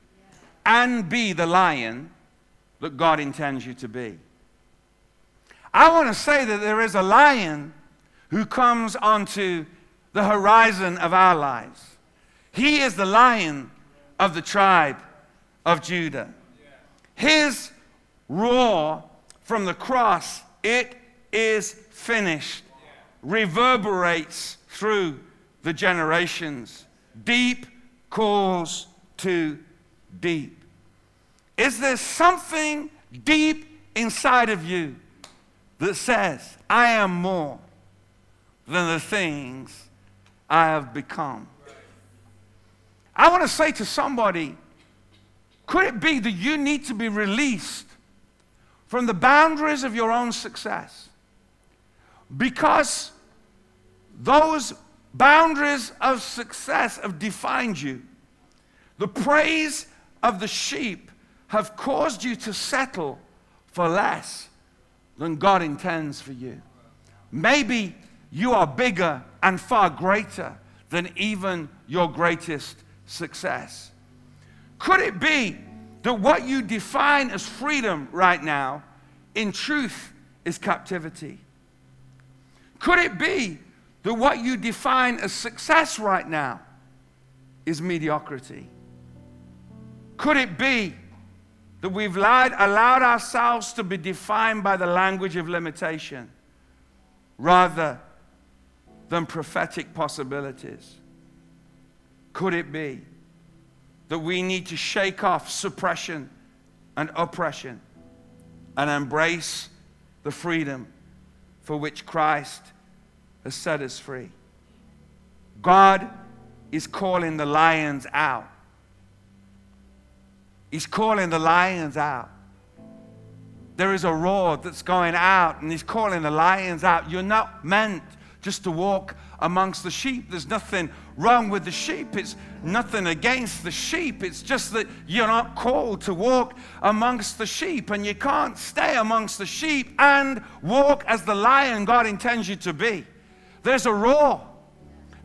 and 0.65 1.09
be 1.09 1.33
the 1.33 1.45
lion 1.45 2.11
that 2.79 2.97
God 2.97 3.19
intends 3.19 3.65
you 3.65 3.73
to 3.75 3.87
be. 3.87 4.17
I 5.73 5.91
want 5.91 6.07
to 6.07 6.13
say 6.13 6.45
that 6.45 6.61
there 6.61 6.81
is 6.81 6.95
a 6.95 7.01
lion 7.01 7.73
who 8.29 8.45
comes 8.45 8.95
onto 8.95 9.65
the 10.13 10.23
horizon 10.23 10.97
of 10.97 11.13
our 11.13 11.35
lives. 11.35 11.97
He 12.51 12.81
is 12.81 12.95
the 12.95 13.05
lion 13.05 13.71
of 14.19 14.33
the 14.33 14.41
tribe 14.41 14.97
of 15.65 15.81
Judah. 15.81 16.33
His 17.15 17.71
roar 18.29 19.03
from 19.41 19.65
the 19.65 19.73
cross, 19.73 20.41
it 20.63 20.95
is 21.33 21.73
finished, 21.89 22.63
reverberates 23.21 24.57
through 24.69 25.19
the 25.63 25.73
generations. 25.73 26.85
Deep 27.25 27.65
calls 28.09 28.87
to 29.17 29.57
deep. 30.21 30.63
Is 31.57 31.79
there 31.79 31.97
something 31.97 32.89
deep 33.25 33.65
inside 33.95 34.49
of 34.49 34.63
you 34.63 34.95
that 35.79 35.95
says, 35.95 36.57
I 36.69 36.91
am 36.91 37.11
more 37.11 37.59
than 38.67 38.87
the 38.93 38.99
things 38.99 39.89
I 40.49 40.67
have 40.67 40.93
become? 40.93 41.47
I 43.15 43.29
want 43.29 43.43
to 43.43 43.49
say 43.49 43.71
to 43.73 43.83
somebody, 43.83 44.55
could 45.65 45.85
it 45.85 45.99
be 45.99 46.19
that 46.19 46.31
you 46.31 46.57
need 46.57 46.85
to 46.85 46.93
be 46.93 47.09
released 47.09 47.85
from 48.89 49.05
the 49.05 49.13
boundaries 49.13 49.83
of 49.83 49.95
your 49.95 50.11
own 50.11 50.31
success? 50.31 51.09
Because 52.35 53.11
those 54.19 54.73
boundaries 55.13 55.91
of 56.01 56.23
success 56.23 56.97
have 56.97 57.19
defined 57.19 57.79
you. 57.79 58.01
The 58.97 59.07
praise 59.07 59.85
of 60.23 60.39
the 60.39 60.47
sheep 60.47 61.11
have 61.47 61.75
caused 61.75 62.23
you 62.23 62.35
to 62.37 62.51
settle 62.51 63.19
for 63.67 63.87
less 63.87 64.49
than 65.19 65.35
God 65.35 65.61
intends 65.61 66.19
for 66.19 66.31
you. 66.31 66.59
Maybe 67.31 67.95
you 68.31 68.53
are 68.53 68.65
bigger 68.65 69.23
and 69.43 69.61
far 69.61 69.91
greater 69.91 70.57
than 70.89 71.11
even 71.15 71.69
your 71.87 72.11
greatest 72.11 72.77
success. 73.05 73.91
Could 74.79 75.01
it 75.01 75.19
be 75.19 75.59
that 76.03 76.19
what 76.19 76.47
you 76.47 76.61
define 76.61 77.29
as 77.29 77.47
freedom 77.47 78.07
right 78.11 78.41
now, 78.41 78.83
in 79.35 79.51
truth, 79.51 80.13
is 80.45 80.57
captivity? 80.57 81.39
Could 82.79 82.99
it 82.99 83.19
be 83.19 83.59
that 84.03 84.13
what 84.13 84.39
you 84.39 84.55
define 84.57 85.17
as 85.19 85.33
success 85.33 85.99
right 85.99 86.27
now 86.27 86.61
is 87.65 87.81
mediocrity? 87.81 88.67
Could 90.17 90.37
it 90.37 90.57
be 90.57 90.95
that 91.81 91.89
we've 91.89 92.17
lied, 92.17 92.53
allowed 92.57 93.01
ourselves 93.01 93.73
to 93.73 93.83
be 93.83 93.97
defined 93.97 94.63
by 94.63 94.75
the 94.75 94.85
language 94.85 95.35
of 95.35 95.47
limitation 95.47 96.29
rather 97.37 97.99
than 99.09 99.25
prophetic 99.25 99.93
possibilities? 99.93 100.95
Could 102.33 102.53
it 102.53 102.71
be 102.71 103.01
that 104.09 104.19
we 104.19 104.41
need 104.41 104.65
to 104.67 104.77
shake 104.77 105.23
off 105.23 105.49
suppression 105.49 106.29
and 106.97 107.09
oppression 107.15 107.79
and 108.75 108.89
embrace 108.89 109.69
the 110.23 110.31
freedom 110.31 110.87
for 111.61 111.77
which 111.77 112.05
Christ 112.05 112.61
has 113.43 113.55
set 113.55 113.81
us 113.81 113.97
free? 113.97 114.29
God 115.61 116.09
is 116.71 116.87
calling 116.87 117.37
the 117.37 117.45
lions 117.45 118.05
out. 118.13 118.47
He's 120.71 120.85
calling 120.85 121.29
the 121.29 121.39
lions 121.39 121.97
out. 121.97 122.29
There 123.75 123.93
is 123.93 124.03
a 124.03 124.13
roar 124.13 124.57
that's 124.57 124.81
going 124.81 125.15
out, 125.15 125.61
and 125.61 125.71
He's 125.71 125.83
calling 125.83 126.21
the 126.21 126.31
lions 126.31 126.83
out. 126.83 127.09
You're 127.09 127.23
not 127.23 127.63
meant 127.63 128.03
just 128.41 128.63
to 128.65 128.71
walk 128.71 129.15
amongst 129.41 129.83
the 129.83 129.91
sheep. 129.91 130.29
There's 130.29 130.47
nothing 130.47 130.89
wrong 131.17 131.49
with 131.49 131.65
the 131.65 131.71
sheep. 131.71 132.15
It's 132.15 132.35
nothing 132.63 133.07
against 133.07 133.63
the 133.63 133.71
sheep. 133.71 134.23
It's 134.23 134.41
just 134.41 134.73
that 134.73 134.87
you're 135.07 135.27
not 135.27 135.55
called 135.55 136.01
to 136.01 136.13
walk 136.13 136.57
amongst 136.81 137.37
the 137.37 137.45
sheep, 137.45 137.89
and 137.89 138.05
you 138.05 138.15
can't 138.15 138.57
stay 138.57 138.97
amongst 138.97 139.37
the 139.37 139.45
sheep 139.45 139.93
and 139.99 140.43
walk 140.61 141.03
as 141.07 141.23
the 141.23 141.35
lion 141.35 141.85
God 141.85 142.05
intends 142.05 142.47
you 142.47 142.55
to 142.57 142.73
be. 142.73 143.05
There's 143.63 143.85
a 143.85 143.93
roar. 143.93 144.48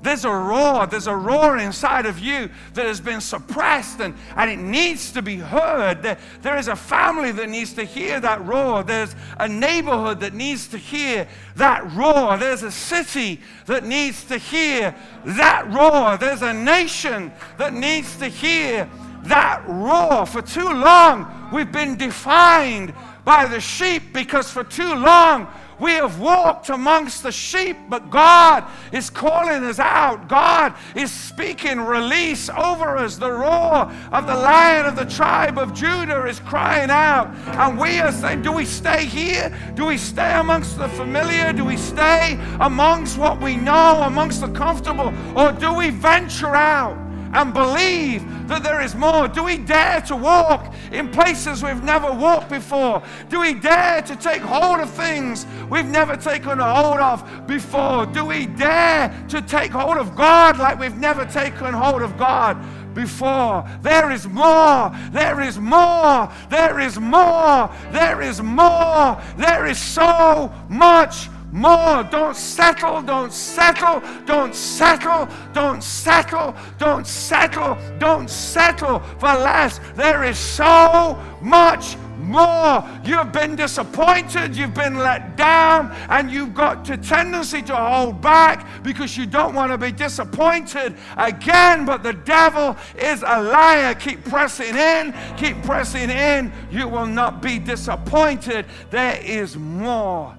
There's 0.04 0.26
a 0.26 0.30
roar, 0.30 0.86
there's 0.86 1.06
a 1.06 1.16
roar 1.16 1.56
inside 1.56 2.04
of 2.04 2.18
you 2.18 2.50
that 2.74 2.84
has 2.84 3.00
been 3.00 3.22
suppressed 3.22 4.00
and, 4.00 4.14
and 4.36 4.50
it 4.50 4.58
needs 4.58 5.10
to 5.12 5.22
be 5.22 5.36
heard. 5.36 6.02
There, 6.02 6.18
there 6.42 6.58
is 6.58 6.68
a 6.68 6.76
family 6.76 7.32
that 7.32 7.48
needs 7.48 7.72
to 7.72 7.84
hear 7.84 8.20
that 8.20 8.44
roar. 8.44 8.82
There's 8.82 9.16
a 9.38 9.48
neighborhood 9.48 10.20
that 10.20 10.34
needs 10.34 10.68
to 10.68 10.78
hear 10.78 11.26
that 11.56 11.90
roar. 11.92 12.36
There's 12.36 12.62
a 12.62 12.70
city 12.70 13.40
that 13.64 13.84
needs 13.84 14.24
to 14.24 14.36
hear 14.36 14.94
that 15.24 15.72
roar. 15.72 16.18
There's 16.18 16.42
a 16.42 16.52
nation 16.52 17.32
that 17.56 17.72
needs 17.72 18.16
to 18.18 18.28
hear 18.28 18.90
that 19.22 19.66
roar. 19.66 20.26
For 20.26 20.42
too 20.42 20.68
long, 20.68 21.48
we've 21.50 21.72
been 21.72 21.96
defined 21.96 22.92
by 23.24 23.46
the 23.46 23.60
sheep 23.60 24.12
because 24.12 24.50
for 24.50 24.64
too 24.64 24.94
long, 24.94 25.48
we 25.78 25.92
have 25.92 26.20
walked 26.20 26.68
amongst 26.68 27.22
the 27.22 27.32
sheep, 27.32 27.76
but 27.88 28.10
God 28.10 28.64
is 28.92 29.10
calling 29.10 29.64
us 29.64 29.78
out. 29.78 30.28
God 30.28 30.74
is 30.94 31.10
speaking 31.10 31.80
release 31.80 32.48
over 32.48 32.96
us. 32.96 33.16
The 33.16 33.30
roar 33.30 33.92
of 34.12 34.26
the 34.26 34.34
lion 34.34 34.86
of 34.86 34.96
the 34.96 35.04
tribe 35.04 35.58
of 35.58 35.74
Judah 35.74 36.26
is 36.26 36.40
crying 36.40 36.90
out. 36.90 37.28
And 37.58 37.78
we 37.78 38.00
are 38.00 38.12
saying, 38.12 38.42
Do 38.42 38.52
we 38.52 38.64
stay 38.64 39.04
here? 39.04 39.54
Do 39.74 39.86
we 39.86 39.98
stay 39.98 40.34
amongst 40.34 40.78
the 40.78 40.88
familiar? 40.88 41.52
Do 41.52 41.64
we 41.64 41.76
stay 41.76 42.38
amongst 42.60 43.18
what 43.18 43.40
we 43.40 43.56
know, 43.56 44.02
amongst 44.02 44.40
the 44.40 44.48
comfortable? 44.48 45.12
Or 45.36 45.52
do 45.52 45.72
we 45.74 45.90
venture 45.90 46.54
out? 46.54 47.03
And 47.34 47.52
believe 47.52 48.48
that 48.48 48.62
there 48.62 48.80
is 48.80 48.94
more? 48.94 49.28
Do 49.28 49.44
we 49.44 49.58
dare 49.58 50.00
to 50.02 50.16
walk 50.16 50.72
in 50.92 51.10
places 51.10 51.62
we've 51.62 51.82
never 51.82 52.12
walked 52.12 52.48
before? 52.48 53.02
Do 53.28 53.40
we 53.40 53.54
dare 53.54 54.02
to 54.02 54.16
take 54.16 54.40
hold 54.40 54.80
of 54.80 54.90
things 54.90 55.44
we've 55.68 55.86
never 55.86 56.16
taken 56.16 56.58
hold 56.58 57.00
of 57.00 57.46
before? 57.46 58.06
Do 58.06 58.24
we 58.24 58.46
dare 58.46 59.12
to 59.28 59.42
take 59.42 59.72
hold 59.72 59.96
of 59.96 60.14
God 60.14 60.58
like 60.58 60.78
we've 60.78 60.96
never 60.96 61.24
taken 61.26 61.74
hold 61.74 62.02
of 62.02 62.16
God? 62.16 62.56
before. 62.94 63.68
There 63.82 64.12
is 64.12 64.28
more. 64.28 64.92
There 65.10 65.40
is 65.40 65.58
more. 65.58 66.32
There 66.48 66.78
is 66.78 66.98
more. 66.98 67.70
There 67.90 68.22
is 68.22 68.40
more. 68.40 69.20
There 69.36 69.66
is 69.66 69.78
so 69.78 70.52
much 70.68 71.28
more. 71.54 72.02
Don't 72.02 72.36
settle, 72.36 73.00
don't 73.00 73.32
settle, 73.32 74.02
don't 74.26 74.54
settle, 74.54 75.28
don't 75.52 75.82
settle, 75.82 76.54
don't 76.78 77.06
settle, 77.06 77.78
don't 77.98 78.28
settle 78.28 78.98
for 78.98 79.32
less. 79.34 79.78
There 79.94 80.24
is 80.24 80.36
so 80.36 81.16
much 81.40 81.96
more. 82.18 82.84
You've 83.04 83.30
been 83.30 83.54
disappointed, 83.54 84.56
you've 84.56 84.74
been 84.74 84.98
let 84.98 85.36
down, 85.36 85.92
and 86.08 86.28
you've 86.28 86.54
got 86.54 86.90
a 86.90 86.96
tendency 86.96 87.62
to 87.62 87.76
hold 87.76 88.20
back 88.20 88.82
because 88.82 89.16
you 89.16 89.24
don't 89.24 89.54
want 89.54 89.70
to 89.70 89.78
be 89.78 89.92
disappointed 89.92 90.96
again. 91.16 91.84
But 91.84 92.02
the 92.02 92.14
devil 92.14 92.76
is 92.98 93.22
a 93.22 93.40
liar. 93.42 93.94
Keep 93.94 94.24
pressing 94.24 94.74
in, 94.74 95.14
keep 95.36 95.62
pressing 95.62 96.10
in. 96.10 96.52
You 96.72 96.88
will 96.88 97.06
not 97.06 97.40
be 97.40 97.60
disappointed. 97.60 98.66
There 98.90 99.20
is 99.22 99.56
more 99.56 100.36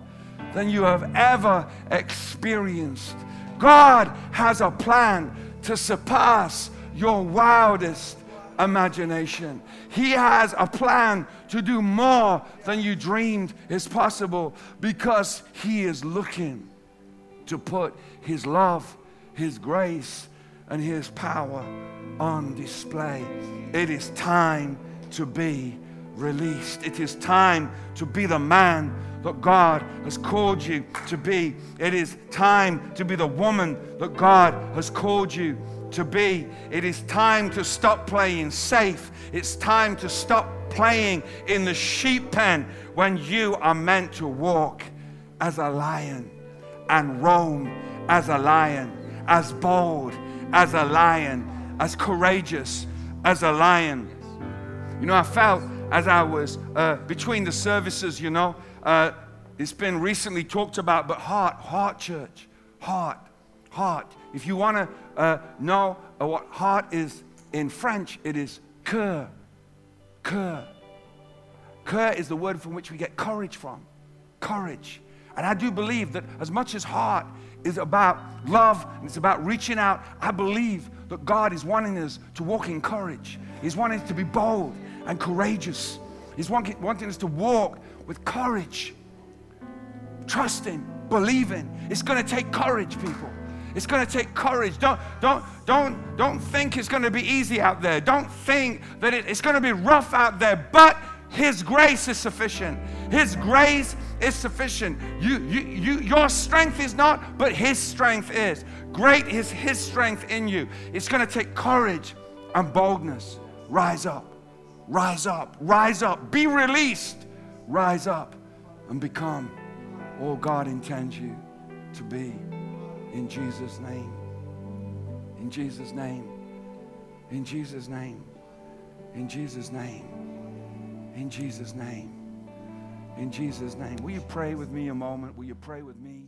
than 0.55 0.69
you 0.69 0.83
have 0.83 1.13
ever 1.15 1.67
experienced. 1.91 3.15
God 3.59 4.07
has 4.31 4.61
a 4.61 4.71
plan 4.71 5.35
to 5.63 5.77
surpass 5.77 6.71
your 6.95 7.21
wildest 7.21 8.17
imagination. 8.57 9.61
He 9.89 10.11
has 10.11 10.55
a 10.57 10.65
plan 10.65 11.27
to 11.49 11.61
do 11.61 11.81
more 11.81 12.41
than 12.63 12.79
you 12.79 12.95
dreamed 12.95 13.53
is 13.67 13.85
possible 13.87 14.55
because 14.79 15.43
He 15.61 15.83
is 15.83 16.05
looking 16.05 16.69
to 17.47 17.57
put 17.57 17.93
His 18.21 18.45
love, 18.45 18.97
His 19.33 19.59
grace, 19.59 20.29
and 20.69 20.81
His 20.81 21.09
power 21.09 21.65
on 22.17 22.55
display. 22.55 23.23
It 23.73 23.89
is 23.89 24.09
time 24.11 24.79
to 25.11 25.25
be 25.25 25.77
released. 26.15 26.85
It 26.85 27.01
is 27.01 27.15
time 27.15 27.71
to 27.95 28.05
be 28.05 28.25
the 28.25 28.39
man 28.39 28.95
that 29.25 29.41
God 29.41 29.81
has 30.03 30.19
called 30.19 30.63
you 30.63 30.85
to 31.07 31.17
be. 31.17 31.55
It 31.79 31.95
is 31.95 32.15
time 32.29 32.93
to 32.93 33.03
be 33.03 33.15
the 33.15 33.25
woman 33.25 33.75
that 33.97 34.15
God 34.15 34.53
has 34.75 34.91
called 34.91 35.33
you 35.33 35.57
to 35.91 36.05
be. 36.05 36.45
It 36.69 36.83
is 36.83 37.01
time 37.01 37.49
to 37.49 37.63
stop 37.63 38.05
playing 38.05 38.51
safe. 38.51 39.11
It's 39.33 39.55
time 39.55 39.95
to 39.97 40.09
stop 40.09 40.47
playing 40.69 41.23
in 41.47 41.65
the 41.65 41.73
sheep 41.73 42.31
pen 42.31 42.69
when 42.93 43.17
you 43.17 43.55
are 43.61 43.73
meant 43.73 44.13
to 44.13 44.27
walk 44.27 44.83
as 45.41 45.57
a 45.57 45.69
lion 45.69 46.29
and 46.91 47.23
roam 47.23 47.67
as 48.07 48.29
a 48.29 48.37
lion, 48.37 49.23
as 49.27 49.51
bold 49.53 50.13
as 50.53 50.75
a 50.75 50.83
lion, 50.83 51.75
as 51.79 51.95
courageous 51.95 52.85
as 53.23 53.41
a 53.41 53.51
lion. 53.51 54.07
You 55.01 55.07
know, 55.07 55.15
I 55.15 55.23
felt 55.23 55.63
as 55.91 56.07
I 56.07 56.21
was 56.21 56.59
uh, 56.75 56.97
between 57.07 57.43
the 57.43 57.51
services, 57.51 58.21
you 58.21 58.29
know, 58.29 58.55
uh, 58.85 59.11
it's 59.57 59.73
been 59.73 59.99
recently 59.99 60.43
talked 60.43 60.77
about, 60.77 61.07
but 61.07 61.17
heart, 61.17 61.55
heart 61.55 61.99
church, 61.99 62.47
heart, 62.79 63.17
heart. 63.69 64.11
If 64.33 64.45
you 64.45 64.55
want 64.55 64.77
to 64.77 65.19
uh, 65.19 65.37
know 65.59 65.97
uh, 66.21 66.27
what 66.27 66.47
heart 66.47 66.93
is 66.93 67.23
in 67.51 67.69
French, 67.69 68.19
it 68.23 68.37
is 68.37 68.59
cœur, 68.83 69.27
Cur. 70.23 70.67
Cur 71.85 72.09
is 72.13 72.27
the 72.27 72.35
word 72.35 72.61
from 72.61 72.73
which 72.73 72.91
we 72.91 72.97
get 72.97 73.15
courage 73.15 73.57
from. 73.57 73.85
Courage. 74.39 75.01
And 75.37 75.45
I 75.45 75.53
do 75.53 75.71
believe 75.71 76.13
that 76.13 76.23
as 76.39 76.49
much 76.49 76.73
as 76.73 76.83
heart 76.83 77.27
is 77.63 77.77
about 77.77 78.19
love 78.47 78.85
and 78.97 79.05
it's 79.05 79.17
about 79.17 79.45
reaching 79.45 79.77
out, 79.77 80.03
I 80.19 80.31
believe 80.31 80.89
that 81.09 81.23
God 81.25 81.53
is 81.53 81.63
wanting 81.63 81.97
us 81.99 82.19
to 82.35 82.43
walk 82.43 82.69
in 82.69 82.81
courage. 82.81 83.39
He's 83.61 83.75
wanting 83.75 83.99
us 83.99 84.07
to 84.07 84.13
be 84.13 84.23
bold 84.23 84.75
and 85.05 85.19
courageous. 85.19 85.99
He's 86.35 86.49
wanting 86.49 87.07
us 87.07 87.17
to 87.17 87.27
walk 87.27 87.77
with 88.07 88.23
courage, 88.25 88.93
trusting, 90.27 90.85
believing. 91.09 91.69
It's 91.89 92.01
going 92.01 92.23
to 92.23 92.29
take 92.29 92.51
courage, 92.51 92.99
people. 92.99 93.29
It's 93.75 93.85
going 93.85 94.05
to 94.05 94.11
take 94.11 94.33
courage. 94.33 94.77
Don't, 94.79 94.99
don't, 95.19 95.43
don't, 95.65 96.15
don't 96.15 96.39
think 96.39 96.77
it's 96.77 96.87
going 96.87 97.03
to 97.03 97.11
be 97.11 97.21
easy 97.21 97.59
out 97.59 97.81
there. 97.81 97.99
Don't 97.99 98.31
think 98.31 98.81
that 99.01 99.13
it, 99.13 99.27
it's 99.27 99.41
going 99.41 99.55
to 99.55 99.61
be 99.61 99.73
rough 99.73 100.13
out 100.13 100.39
there. 100.39 100.67
But 100.71 100.97
His 101.29 101.61
grace 101.61 102.07
is 102.07 102.17
sufficient. 102.17 102.79
His 103.11 103.35
grace 103.35 103.95
is 104.21 104.33
sufficient. 104.33 104.97
You, 105.21 105.39
you, 105.43 105.59
you, 105.59 105.99
your 105.99 106.29
strength 106.29 106.79
is 106.79 106.93
not, 106.93 107.37
but 107.37 107.51
His 107.51 107.77
strength 107.77 108.31
is. 108.31 108.63
Great 108.93 109.27
is 109.27 109.51
His 109.51 109.77
strength 109.77 110.31
in 110.31 110.47
you. 110.47 110.69
It's 110.93 111.09
going 111.09 111.25
to 111.25 111.31
take 111.31 111.53
courage 111.53 112.15
and 112.55 112.71
boldness. 112.71 113.39
Rise 113.67 114.05
up, 114.05 114.31
rise 114.87 115.27
up, 115.27 115.57
rise 115.59 116.01
up. 116.01 116.31
Be 116.31 116.47
released. 116.47 117.24
Rise 117.67 118.07
up 118.07 118.35
and 118.89 118.99
become 119.01 119.51
all 120.21 120.35
God 120.35 120.67
intends 120.67 121.17
you 121.17 121.35
to 121.93 122.03
be. 122.03 122.33
In 123.13 123.27
Jesus' 123.29 123.79
name. 123.79 124.13
In 125.39 125.49
Jesus' 125.49 125.91
name. 125.91 126.29
In 127.31 127.43
Jesus' 127.43 127.87
name. 127.87 128.23
In 129.13 129.27
Jesus' 129.27 129.71
name. 129.71 131.13
In 131.15 131.29
Jesus' 131.29 131.73
name. 131.73 132.11
In 133.17 133.31
Jesus' 133.31 133.75
name. 133.75 133.95
Will 133.97 134.11
you 134.11 134.21
pray 134.21 134.55
with 134.55 134.69
me 134.69 134.89
a 134.89 134.95
moment? 134.95 135.37
Will 135.37 135.45
you 135.45 135.55
pray 135.55 135.81
with 135.81 135.97
me? 135.97 136.27